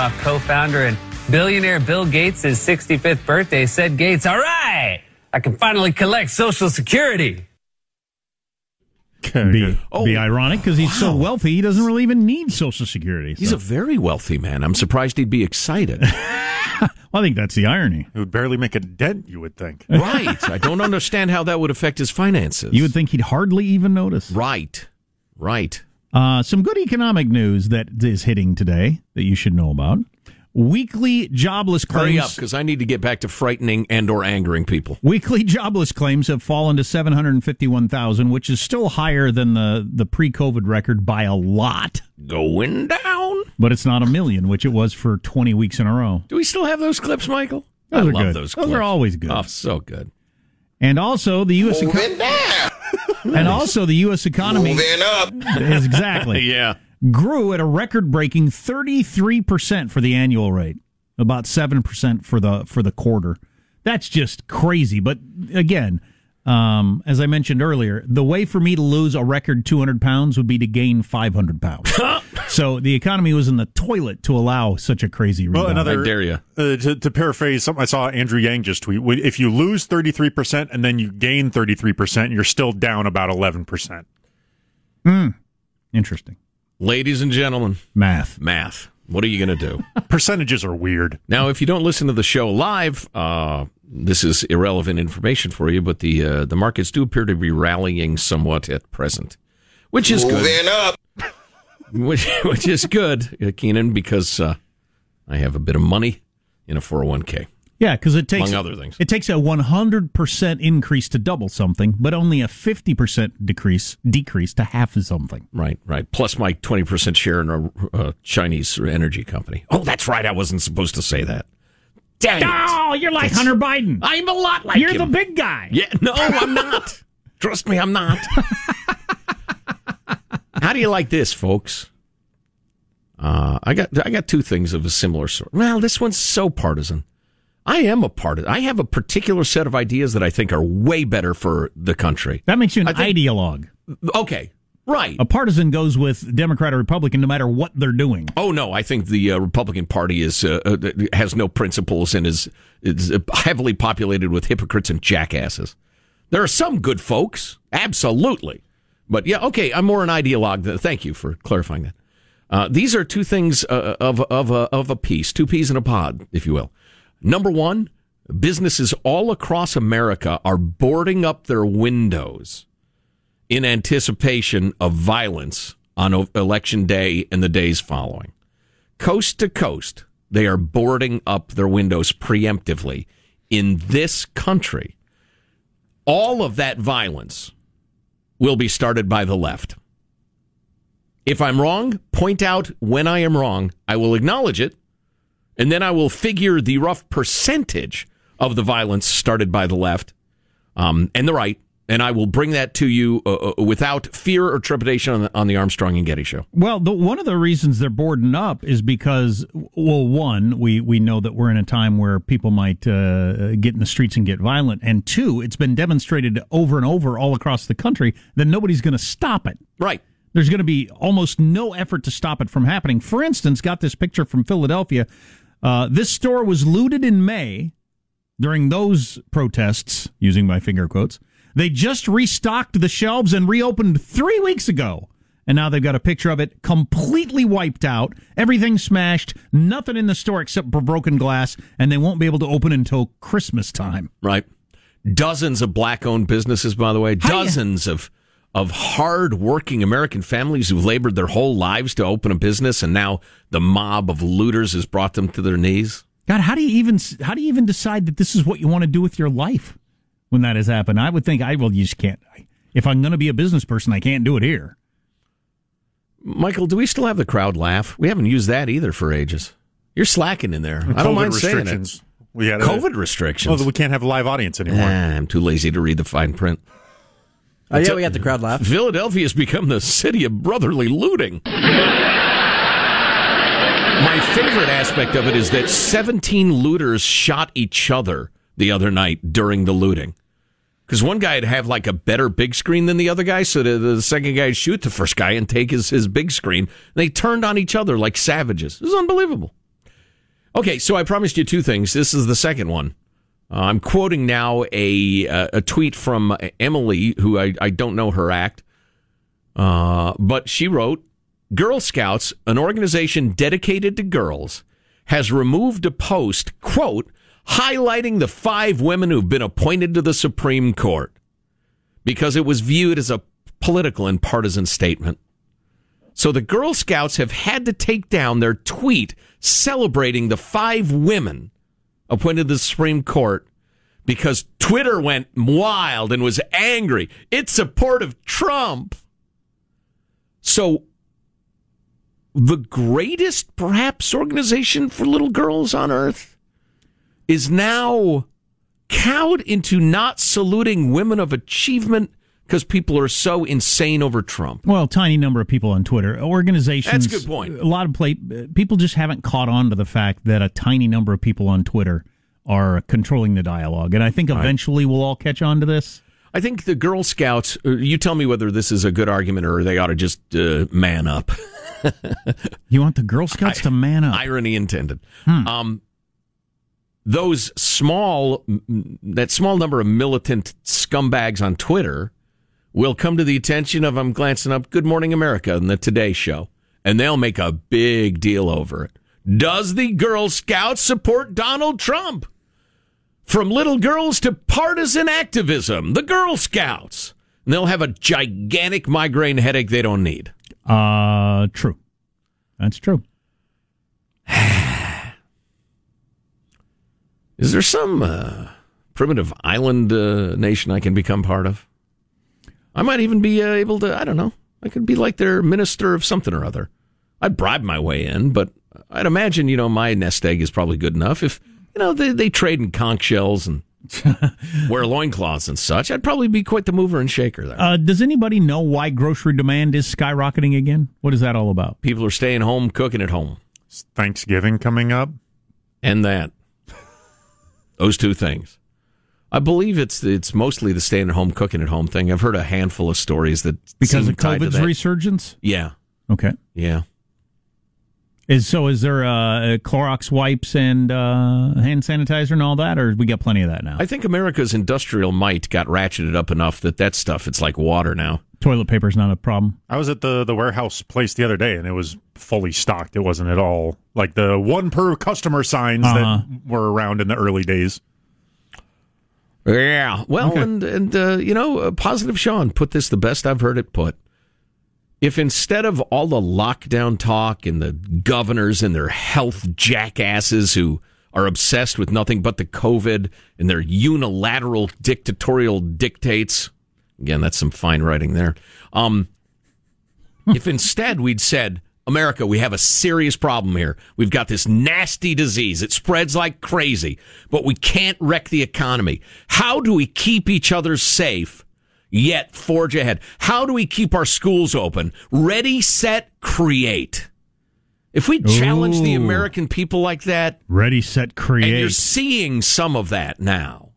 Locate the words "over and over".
216.52-217.18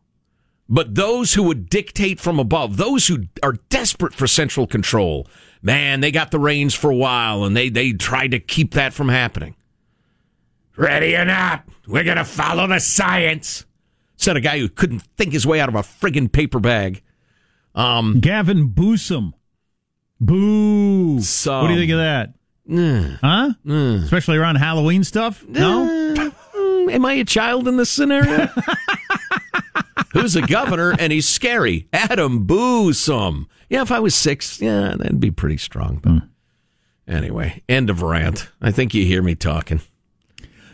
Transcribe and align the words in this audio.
But 0.73 0.95
those 0.95 1.35
who 1.35 1.43
would 1.43 1.69
dictate 1.69 2.19
from 2.19 2.39
above, 2.39 2.77
those 2.77 3.05
who 3.05 3.25
are 3.43 3.53
desperate 3.69 4.15
for 4.15 4.25
central 4.25 4.65
control, 4.65 5.27
man, 5.61 5.99
they 5.99 6.09
got 6.09 6.31
the 6.31 6.39
reins 6.39 6.73
for 6.73 6.89
a 6.89 6.95
while 6.95 7.43
and 7.43 7.55
they, 7.55 7.69
they 7.69 7.91
tried 7.91 8.31
to 8.31 8.39
keep 8.39 8.73
that 8.73 8.91
from 8.91 9.07
happening. 9.07 9.55
Ready 10.75 11.15
or 11.15 11.25
not, 11.25 11.63
we're 11.87 12.03
going 12.03 12.17
to 12.17 12.25
follow 12.25 12.65
the 12.65 12.79
science. 12.79 13.67
Said 14.15 14.35
a 14.35 14.41
guy 14.41 14.57
who 14.57 14.67
couldn't 14.67 15.03
think 15.15 15.33
his 15.33 15.45
way 15.45 15.59
out 15.59 15.69
of 15.69 15.75
a 15.75 15.81
friggin' 15.83 16.31
paper 16.31 16.59
bag. 16.59 17.03
Um, 17.75 18.19
Gavin 18.19 18.69
Boosum. 18.69 19.33
Boo. 20.19 21.21
Some. 21.21 21.61
What 21.61 21.67
do 21.67 21.75
you 21.75 21.81
think 21.81 21.91
of 21.91 21.99
that? 21.99 22.33
huh? 23.21 23.53
Especially 24.05 24.37
around 24.37 24.55
Halloween 24.55 25.03
stuff? 25.03 25.45
No? 25.47 25.85
mm, 26.55 26.91
am 26.91 27.05
I 27.05 27.13
a 27.13 27.25
child 27.25 27.67
in 27.67 27.77
this 27.77 27.91
scenario? 27.91 28.49
Who's 30.23 30.37
a 30.37 30.41
governor 30.41 30.95
and 30.97 31.11
he's 31.11 31.27
scary? 31.27 31.89
Adam 31.91 32.47
Boosum. 32.47 33.47
Yeah, 33.69 33.81
if 33.81 33.91
I 33.91 33.99
was 33.99 34.15
six, 34.15 34.61
yeah, 34.61 34.95
that'd 34.97 35.19
be 35.19 35.31
pretty 35.31 35.57
strong. 35.57 35.97
But 36.01 37.13
anyway, 37.13 37.61
end 37.67 37.89
of 37.89 38.01
rant. 38.01 38.47
I 38.61 38.71
think 38.71 38.93
you 38.93 39.05
hear 39.05 39.21
me 39.21 39.35
talking. 39.35 39.81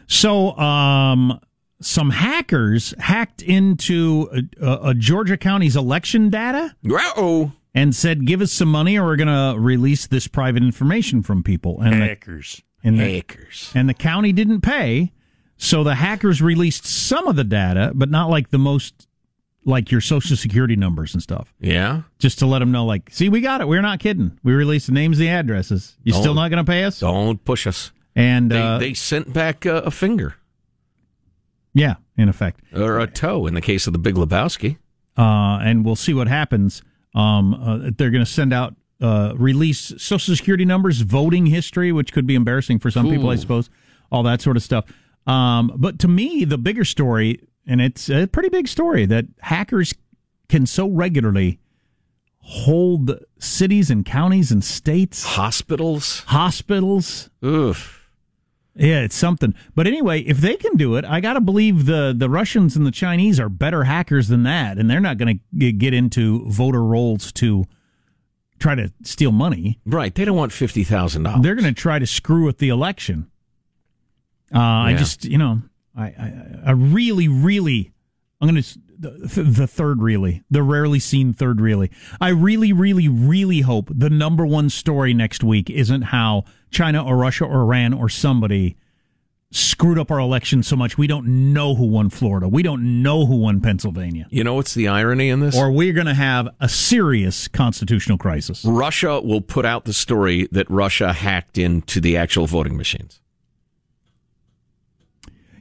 So, 0.05 0.55
um, 0.55 1.39
some 1.81 2.11
hackers 2.11 2.93
hacked 2.99 3.41
into 3.41 4.29
a, 4.61 4.89
a 4.89 4.93
Georgia 4.93 5.35
county's 5.35 5.75
election 5.75 6.29
data 6.29 6.75
Oh, 7.17 7.51
and 7.73 7.95
said, 7.95 8.27
"Give 8.27 8.41
us 8.41 8.51
some 8.51 8.69
money, 8.69 8.99
or 8.99 9.05
we're 9.05 9.15
going 9.15 9.55
to 9.55 9.59
release 9.59 10.05
this 10.05 10.27
private 10.27 10.61
information 10.61 11.23
from 11.23 11.41
people." 11.41 11.81
And 11.81 11.99
the, 11.99 12.05
Hackers. 12.05 12.61
and 12.83 12.99
the, 12.99 13.15
hackers. 13.15 13.71
and 13.73 13.89
the 13.89 13.95
county 13.95 14.31
didn't 14.31 14.61
pay, 14.61 15.11
so 15.57 15.83
the 15.83 15.95
hackers 15.95 16.39
released 16.39 16.85
some 16.85 17.27
of 17.27 17.35
the 17.35 17.43
data, 17.43 17.93
but 17.95 18.11
not 18.11 18.29
like 18.29 18.51
the 18.51 18.59
most, 18.59 19.07
like 19.65 19.91
your 19.91 20.01
social 20.01 20.35
security 20.37 20.75
numbers 20.75 21.13
and 21.13 21.21
stuff, 21.21 21.53
Yeah, 21.59 22.03
just 22.17 22.39
to 22.39 22.45
let 22.45 22.59
them 22.59 22.71
know, 22.71 22.85
like, 22.85 23.09
see, 23.11 23.29
we 23.29 23.41
got 23.41 23.61
it. 23.61 23.67
We're 23.67 23.81
not 23.81 23.99
kidding. 23.99 24.39
We 24.43 24.53
released 24.53 24.87
the 24.87 24.93
names, 24.93 25.17
the 25.17 25.27
addresses. 25.29 25.97
You 26.03 26.13
still 26.13 26.25
Don't- 26.27 26.35
not 26.37 26.49
going 26.49 26.63
to 26.65 26.69
pay 26.69 26.83
us? 26.85 26.99
don't 27.01 27.43
push 27.43 27.67
us. 27.67 27.91
And 28.15 28.49
They, 28.51 28.61
uh, 28.61 28.77
they 28.79 28.93
sent 28.93 29.31
back 29.33 29.65
a, 29.65 29.77
a 29.77 29.91
finger 29.91 30.35
yeah, 31.73 31.95
in 32.17 32.29
effect. 32.29 32.61
or 32.75 32.99
a 32.99 33.07
toe 33.07 33.45
in 33.47 33.53
the 33.53 33.61
case 33.61 33.85
of 33.87 33.93
the 33.93 33.99
Big 33.99 34.15
Lebowski. 34.15 34.77
uh, 35.17 35.59
and 35.61 35.85
we'll 35.85 35.95
see 35.95 36.13
what 36.13 36.27
happens. 36.27 36.81
Um, 37.15 37.53
uh, 37.53 37.89
they're 37.97 38.09
going 38.11 38.23
to 38.25 38.31
send 38.31 38.53
out 38.53 38.75
uh, 39.01 39.33
release 39.37 39.93
social 39.97 40.35
security 40.35 40.65
numbers, 40.65 41.01
voting 41.01 41.45
history, 41.47 41.91
which 41.91 42.11
could 42.13 42.25
be 42.27 42.35
embarrassing 42.35 42.79
for 42.79 42.91
some 42.91 43.09
people, 43.09 43.29
I 43.29 43.35
suppose. 43.35 43.69
All 44.11 44.23
that 44.23 44.41
sort 44.41 44.57
of 44.57 44.63
stuff. 44.63 44.85
Um, 45.27 45.71
but 45.77 45.99
to 45.99 46.07
me, 46.07 46.43
the 46.43 46.57
bigger 46.57 46.83
story, 46.83 47.39
and 47.69 47.79
it's 47.81 48.09
a 48.09 48.27
pretty 48.27 48.49
big 48.49 48.67
story, 48.67 49.05
that 49.05 49.25
hackers 49.41 49.93
can 50.49 50.65
so 50.65 50.89
regularly 50.89 51.59
hold 52.39 53.19
cities 53.37 53.89
and 53.91 54.03
counties 54.05 54.51
and 54.51 54.63
states, 54.63 55.23
Hospitals. 55.23 56.23
hospitals. 56.27 57.29
Oof. 57.45 57.95
Yeah, 58.75 59.01
it's 59.01 59.15
something. 59.15 59.53
But 59.75 59.87
anyway, 59.87 60.21
if 60.21 60.37
they 60.37 60.55
can 60.55 60.77
do 60.77 60.95
it, 60.95 61.03
I 61.05 61.19
got 61.19 61.33
to 61.33 61.41
believe 61.41 61.85
the 61.85 62.13
the 62.17 62.29
Russians 62.29 62.75
and 62.77 62.85
the 62.85 62.91
Chinese 62.91 63.39
are 63.39 63.49
better 63.49 63.83
hackers 63.83 64.29
than 64.29 64.43
that, 64.43 64.77
and 64.77 64.89
they're 64.89 65.01
not 65.01 65.17
going 65.17 65.41
to 65.59 65.71
get 65.73 65.93
into 65.93 66.45
voter 66.45 66.83
rolls 66.83 67.31
to 67.33 67.65
try 68.57 68.75
to 68.75 68.91
steal 69.03 69.31
money. 69.31 69.79
Right. 69.85 70.15
They 70.15 70.23
don't 70.23 70.37
want 70.37 70.53
fifty 70.53 70.83
thousand 70.85 71.23
dollars. 71.23 71.41
They're 71.43 71.55
going 71.55 71.73
to 71.73 71.79
try 71.79 71.99
to 71.99 72.07
screw 72.07 72.45
with 72.45 72.59
the 72.59 72.69
election. 72.69 73.29
Uh, 74.53 74.59
I 74.59 74.95
just, 74.97 75.25
you 75.25 75.37
know, 75.37 75.61
I, 75.99 76.05
I, 76.05 76.59
I 76.67 76.71
really, 76.71 77.27
really, 77.27 77.91
I'm 78.39 78.49
going 78.49 78.61
to 78.63 78.79
the, 78.97 79.43
the 79.43 79.67
third 79.67 80.01
really, 80.01 80.43
the 80.49 80.63
rarely 80.63 80.99
seen 80.99 81.33
third 81.33 81.61
really. 81.61 81.91
I 82.19 82.29
really, 82.29 82.73
really, 82.73 83.07
really 83.07 83.61
hope 83.61 83.89
the 83.93 84.09
number 84.09 84.45
one 84.45 84.69
story 84.69 85.13
next 85.13 85.43
week 85.43 85.69
isn't 85.69 86.03
how 86.03 86.43
China 86.71 87.03
or 87.05 87.17
Russia 87.17 87.45
or 87.45 87.61
Iran 87.61 87.93
or 87.93 88.09
somebody 88.09 88.77
screwed 89.51 89.97
up 89.97 90.11
our 90.11 90.19
election 90.19 90.61
so 90.61 90.75
much 90.75 90.95
we 90.97 91.07
don't 91.07 91.25
know 91.53 91.73
who 91.73 91.85
won 91.87 92.09
Florida, 92.09 92.47
we 92.47 92.61
don't 92.61 93.01
know 93.01 93.25
who 93.25 93.35
won 93.37 93.59
Pennsylvania, 93.61 94.27
You 94.29 94.43
know 94.43 94.53
what's 94.53 94.75
the 94.75 94.87
irony 94.87 95.29
in 95.29 95.39
this? 95.39 95.57
or 95.57 95.71
we're 95.71 95.93
going 95.93 96.05
to 96.05 96.13
have 96.13 96.49
a 96.59 96.69
serious 96.69 97.47
constitutional 97.47 98.17
crisis. 98.19 98.63
Russia 98.63 99.19
will 99.21 99.41
put 99.41 99.65
out 99.65 99.85
the 99.85 99.93
story 99.93 100.47
that 100.51 100.69
Russia 100.69 101.13
hacked 101.13 101.57
into 101.57 101.99
the 101.99 102.15
actual 102.15 102.45
voting 102.45 102.77
machines. 102.77 103.21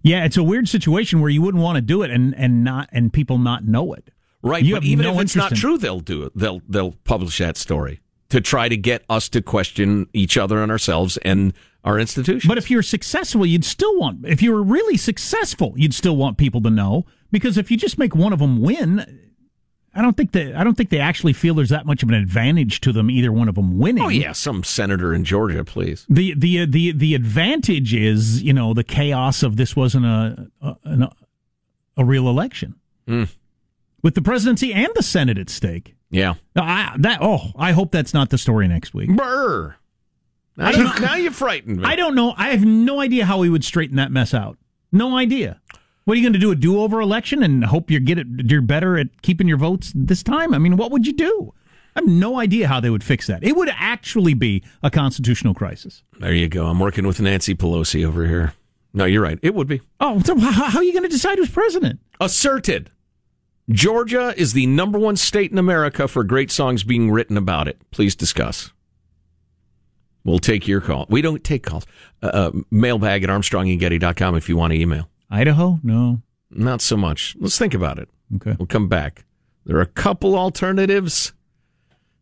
Yeah, 0.08 0.24
it's 0.24 0.36
a 0.36 0.42
weird 0.42 0.68
situation 0.68 1.20
where 1.20 1.30
you 1.30 1.42
wouldn't 1.42 1.62
want 1.62 1.76
to 1.76 1.82
do 1.82 2.02
it 2.02 2.10
and 2.10 2.34
and 2.36 2.64
not 2.64 2.88
and 2.92 3.12
people 3.12 3.38
not 3.38 3.64
know 3.64 3.92
it. 3.92 4.10
Right, 4.42 4.64
You 4.64 4.74
but 4.76 4.84
even 4.84 5.04
no 5.04 5.14
if 5.16 5.20
it's 5.22 5.36
not 5.36 5.52
in- 5.52 5.58
true, 5.58 5.78
they'll 5.78 6.00
do 6.00 6.22
it. 6.24 6.32
They'll 6.34 6.62
they'll 6.68 6.92
publish 7.04 7.38
that 7.38 7.56
story 7.56 8.00
to 8.30 8.40
try 8.40 8.68
to 8.68 8.76
get 8.76 9.04
us 9.08 9.28
to 9.30 9.42
question 9.42 10.06
each 10.12 10.36
other 10.36 10.62
and 10.62 10.70
ourselves 10.70 11.16
and 11.18 11.52
our 11.84 11.98
institutions. 11.98 12.46
But 12.48 12.58
if 12.58 12.70
you're 12.70 12.82
successful, 12.82 13.44
you'd 13.46 13.64
still 13.64 13.98
want 13.98 14.26
if 14.26 14.40
you 14.42 14.52
were 14.52 14.62
really 14.62 14.96
successful, 14.96 15.74
you'd 15.76 15.94
still 15.94 16.16
want 16.16 16.38
people 16.38 16.60
to 16.62 16.70
know 16.70 17.04
because 17.30 17.58
if 17.58 17.70
you 17.70 17.76
just 17.76 17.98
make 17.98 18.14
one 18.14 18.32
of 18.32 18.38
them 18.38 18.60
win, 18.60 19.27
I 19.98 20.02
don't 20.02 20.16
think 20.16 20.32
that 20.32 20.54
I 20.54 20.62
don't 20.64 20.76
think 20.76 20.90
they 20.90 21.00
actually 21.00 21.32
feel 21.32 21.54
there's 21.54 21.70
that 21.70 21.84
much 21.84 22.02
of 22.04 22.08
an 22.08 22.14
advantage 22.14 22.80
to 22.82 22.92
them 22.92 23.10
either 23.10 23.32
one 23.32 23.48
of 23.48 23.56
them 23.56 23.78
winning. 23.78 24.04
oh 24.04 24.08
yeah, 24.08 24.32
some 24.32 24.62
senator 24.62 25.12
in 25.12 25.24
Georgia, 25.24 25.64
please. 25.64 26.06
The 26.08 26.34
the 26.34 26.64
the 26.66 26.92
the 26.92 27.14
advantage 27.14 27.92
is 27.94 28.42
you 28.42 28.52
know 28.52 28.72
the 28.74 28.84
chaos 28.84 29.42
of 29.42 29.56
this 29.56 29.74
wasn't 29.74 30.06
a 30.06 30.48
a, 30.62 31.10
a 31.96 32.04
real 32.04 32.28
election 32.28 32.76
Mm. 33.08 33.28
with 34.02 34.14
the 34.14 34.22
presidency 34.22 34.72
and 34.72 34.88
the 34.94 35.02
senate 35.02 35.36
at 35.38 35.50
stake. 35.50 35.96
Yeah, 36.10 36.34
Now, 36.56 36.62
I, 36.64 36.94
that 36.98 37.18
oh, 37.20 37.52
I 37.56 37.72
hope 37.72 37.90
that's 37.90 38.14
not 38.14 38.30
the 38.30 38.38
story 38.38 38.68
next 38.68 38.94
week. 38.94 39.14
Burr. 39.14 39.74
Now, 40.56 40.70
you, 40.70 40.84
now 41.00 41.14
you 41.16 41.30
frightened 41.30 41.78
me. 41.78 41.84
I 41.84 41.96
don't 41.96 42.14
know. 42.14 42.34
I 42.36 42.48
have 42.48 42.64
no 42.64 43.00
idea 43.00 43.24
how 43.26 43.38
we 43.38 43.48
would 43.50 43.62
straighten 43.64 43.96
that 43.96 44.10
mess 44.10 44.32
out. 44.34 44.58
No 44.90 45.16
idea. 45.16 45.60
What 46.08 46.14
are 46.14 46.20
you 46.20 46.24
going 46.24 46.32
to 46.32 46.38
do? 46.38 46.50
A 46.50 46.54
do-over 46.54 47.02
election 47.02 47.42
and 47.42 47.62
hope 47.66 47.90
you 47.90 48.00
get 48.00 48.16
it? 48.18 48.26
You're 48.50 48.62
better 48.62 48.96
at 48.96 49.20
keeping 49.20 49.46
your 49.46 49.58
votes 49.58 49.92
this 49.94 50.22
time. 50.22 50.54
I 50.54 50.58
mean, 50.58 50.78
what 50.78 50.90
would 50.90 51.06
you 51.06 51.12
do? 51.12 51.52
I 51.94 52.00
have 52.00 52.08
no 52.08 52.40
idea 52.40 52.66
how 52.66 52.80
they 52.80 52.88
would 52.88 53.04
fix 53.04 53.26
that. 53.26 53.44
It 53.44 53.54
would 53.56 53.68
actually 53.76 54.32
be 54.32 54.64
a 54.82 54.90
constitutional 54.90 55.52
crisis. 55.52 56.02
There 56.18 56.32
you 56.32 56.48
go. 56.48 56.64
I'm 56.64 56.80
working 56.80 57.06
with 57.06 57.20
Nancy 57.20 57.54
Pelosi 57.54 58.06
over 58.06 58.26
here. 58.26 58.54
No, 58.94 59.04
you're 59.04 59.20
right. 59.22 59.38
It 59.42 59.54
would 59.54 59.68
be 59.68 59.82
Oh, 60.00 60.18
so 60.20 60.38
how, 60.38 60.70
how 60.70 60.78
are 60.78 60.82
you 60.82 60.94
going 60.94 61.02
to 61.02 61.10
decide 61.10 61.36
who's 61.36 61.50
president? 61.50 62.00
asserted. 62.18 62.90
Georgia 63.68 64.32
is 64.34 64.54
the 64.54 64.64
number 64.66 64.98
one 64.98 65.16
state 65.16 65.52
in 65.52 65.58
America 65.58 66.08
for 66.08 66.24
great 66.24 66.50
songs 66.50 66.84
being 66.84 67.10
written 67.10 67.36
about 67.36 67.68
it. 67.68 67.82
Please 67.90 68.16
discuss. 68.16 68.72
We'll 70.24 70.38
take 70.38 70.66
your 70.66 70.80
call. 70.80 71.04
We 71.10 71.20
don't 71.20 71.44
take 71.44 71.64
calls. 71.64 71.84
Uh, 72.22 72.28
uh, 72.28 72.50
mailbag 72.70 73.24
at 73.24 73.28
armstrongandgetty.com 73.28 74.36
if 74.36 74.48
you 74.48 74.56
want 74.56 74.72
to 74.72 74.78
email. 74.80 75.10
Idaho? 75.30 75.78
No. 75.82 76.22
Not 76.50 76.80
so 76.80 76.96
much. 76.96 77.36
Let's 77.38 77.58
think 77.58 77.74
about 77.74 77.98
it. 77.98 78.08
Okay. 78.36 78.56
We'll 78.58 78.66
come 78.66 78.88
back. 78.88 79.24
There 79.66 79.76
are 79.76 79.82
a 79.82 79.86
couple 79.86 80.36
alternatives. 80.36 81.32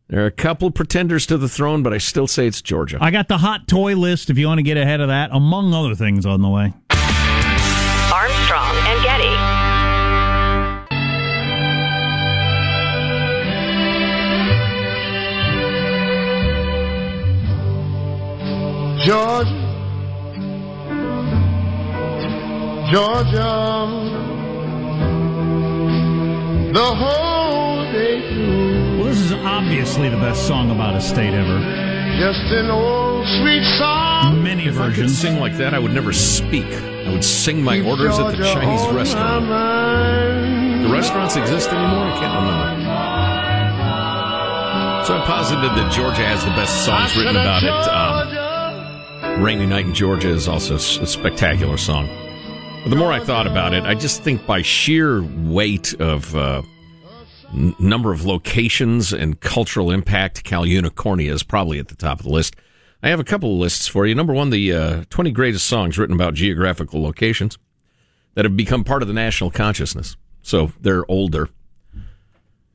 There 0.09 0.21
are 0.23 0.25
a 0.25 0.31
couple 0.31 0.71
pretenders 0.71 1.25
to 1.27 1.37
the 1.37 1.49
throne, 1.49 1.83
but 1.83 1.93
I 1.93 1.97
still 1.97 2.27
say 2.27 2.47
it's 2.47 2.61
Georgia. 2.61 2.97
I 3.01 3.11
got 3.11 3.27
the 3.27 3.37
hot 3.37 3.67
toy 3.67 3.95
list 3.95 4.29
if 4.29 4.37
you 4.37 4.47
want 4.47 4.59
to 4.59 4.63
get 4.63 4.77
ahead 4.77 5.01
of 5.01 5.07
that, 5.09 5.29
among 5.33 5.73
other 5.73 5.95
things 5.95 6.25
on 6.25 6.41
the 6.41 6.49
way. 6.49 6.73
Armstrong 8.11 8.75
and 8.87 9.03
Getty. 9.03 9.57
Georgia, 19.05 19.56
Georgia, 22.91 23.91
the 26.73 26.79
whole 26.95 27.83
day 27.91 28.21
through. 28.33 28.97
Well, 28.99 29.07
this 29.09 29.19
is 29.19 29.33
obviously 29.33 30.07
the 30.09 30.15
best 30.17 30.47
song 30.47 30.71
about 30.71 30.95
a 30.95 31.01
state 31.01 31.33
ever. 31.33 31.59
Just 32.17 32.39
an 32.53 32.69
old 32.69 33.25
sweet 33.41 33.63
song. 33.77 34.41
Many 34.41 34.67
If 34.67 34.77
I 34.79 34.85
could 34.87 34.95
versions. 34.95 35.17
sing 35.19 35.37
like 35.39 35.57
that, 35.57 35.73
I 35.73 35.79
would 35.79 35.91
never 35.91 36.13
speak. 36.13 36.65
I 36.65 37.11
would 37.11 37.25
sing 37.25 37.61
my 37.61 37.75
Keeps 37.77 37.87
orders 37.89 38.17
at 38.19 38.31
the 38.37 38.43
Chinese 38.43 38.87
restaurant. 38.93 39.47
The 40.83 40.89
restaurants 40.93 41.35
exist 41.35 41.69
anymore? 41.69 42.05
I 42.05 42.17
can't 42.19 42.35
remember. 42.35 42.67
So 45.05 45.15
I'm 45.17 45.25
positive 45.27 45.71
that 45.75 45.91
Georgia 45.91 46.25
has 46.25 46.43
the 46.45 46.51
best 46.51 46.85
songs 46.85 47.15
written 47.17 47.35
about 47.35 47.63
it. 47.63 47.69
Um, 47.69 49.43
Rainy 49.43 49.65
Night 49.65 49.85
in 49.85 49.93
Georgia 49.93 50.29
is 50.29 50.47
also 50.47 50.75
a 50.75 50.79
spectacular 50.79 51.75
song. 51.77 52.07
The 52.87 52.95
more 52.95 53.11
I 53.11 53.19
thought 53.19 53.47
about 53.47 53.73
it, 53.73 53.83
I 53.83 53.95
just 53.95 54.23
think 54.23 54.45
by 54.45 54.61
sheer 54.61 55.21
weight 55.21 55.93
of 55.99 56.33
uh, 56.37 56.61
n- 57.53 57.75
number 57.79 58.13
of 58.13 58.25
locations 58.25 59.11
and 59.11 59.37
cultural 59.41 59.91
impact, 59.91 60.45
Cal 60.45 60.63
Unicornia 60.63 61.33
is 61.33 61.43
probably 61.43 61.79
at 61.79 61.89
the 61.89 61.95
top 61.95 62.19
of 62.19 62.25
the 62.25 62.31
list. 62.31 62.55
I 63.03 63.09
have 63.09 63.19
a 63.19 63.25
couple 63.25 63.51
of 63.51 63.59
lists 63.59 63.89
for 63.89 64.05
you. 64.05 64.15
Number 64.15 64.33
one, 64.33 64.51
the 64.51 64.71
uh, 64.71 65.03
20 65.09 65.31
greatest 65.31 65.65
songs 65.67 65.97
written 65.97 66.15
about 66.15 66.33
geographical 66.33 67.03
locations 67.03 67.57
that 68.35 68.45
have 68.45 68.55
become 68.55 68.85
part 68.85 69.01
of 69.01 69.09
the 69.09 69.13
national 69.13 69.51
consciousness. 69.51 70.15
So 70.41 70.71
they're 70.79 71.03
older. 71.11 71.49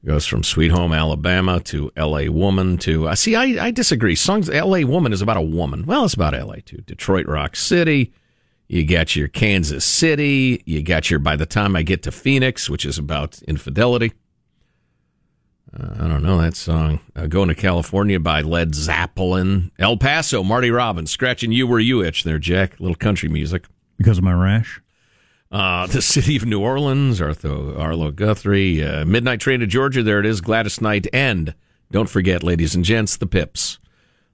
Goes 0.04 0.26
from 0.26 0.42
Sweet 0.42 0.73
Home 0.73 0.92
Alabama 0.92 1.59
to 1.61 1.90
L.A. 1.97 2.28
Woman 2.28 2.76
to 2.78 3.09
uh, 3.09 3.14
see. 3.14 3.35
I, 3.35 3.66
I 3.66 3.71
disagree. 3.71 4.14
Songs 4.14 4.50
L.A. 4.50 4.85
Woman 4.85 5.14
is 5.14 5.23
about 5.23 5.38
a 5.38 5.42
woman. 5.42 5.87
Well, 5.87 6.04
it's 6.04 6.12
about 6.12 6.35
L.A. 6.35 6.61
too. 6.61 6.83
Detroit 6.87 7.26
Rock 7.26 7.57
City. 7.57 8.12
You 8.72 8.86
got 8.86 9.14
your 9.14 9.28
Kansas 9.28 9.84
City. 9.84 10.62
You 10.64 10.82
got 10.82 11.10
your 11.10 11.18
By 11.18 11.36
the 11.36 11.44
Time 11.44 11.76
I 11.76 11.82
Get 11.82 12.02
to 12.04 12.10
Phoenix, 12.10 12.70
which 12.70 12.86
is 12.86 12.96
about 12.96 13.42
infidelity. 13.42 14.14
Uh, 15.78 15.88
I 16.00 16.08
don't 16.08 16.22
know 16.22 16.38
that 16.40 16.56
song. 16.56 17.00
Uh, 17.14 17.26
Going 17.26 17.48
to 17.48 17.54
California 17.54 18.18
by 18.18 18.40
Led 18.40 18.74
Zeppelin. 18.74 19.72
El 19.78 19.98
Paso, 19.98 20.42
Marty 20.42 20.70
Robbins. 20.70 21.10
Scratching 21.10 21.52
You 21.52 21.66
Where 21.66 21.80
You 21.80 22.02
Itch 22.02 22.24
there, 22.24 22.38
Jack. 22.38 22.80
little 22.80 22.94
country 22.94 23.28
music. 23.28 23.66
because 23.98 24.16
of 24.16 24.24
my 24.24 24.32
rash. 24.32 24.80
Uh, 25.50 25.86
the 25.88 26.00
city 26.00 26.36
of 26.36 26.46
New 26.46 26.62
Orleans, 26.62 27.20
Arthur, 27.20 27.76
Arlo 27.78 28.10
Guthrie, 28.10 28.82
uh, 28.82 29.04
Midnight 29.04 29.40
Train 29.40 29.60
to 29.60 29.66
Georgia, 29.66 30.02
there 30.02 30.18
it 30.18 30.24
is, 30.24 30.40
Gladys 30.40 30.80
Knight, 30.80 31.06
and 31.12 31.54
don't 31.90 32.08
forget, 32.08 32.42
ladies 32.42 32.74
and 32.74 32.86
gents, 32.86 33.18
the 33.18 33.26
Pips. 33.26 33.78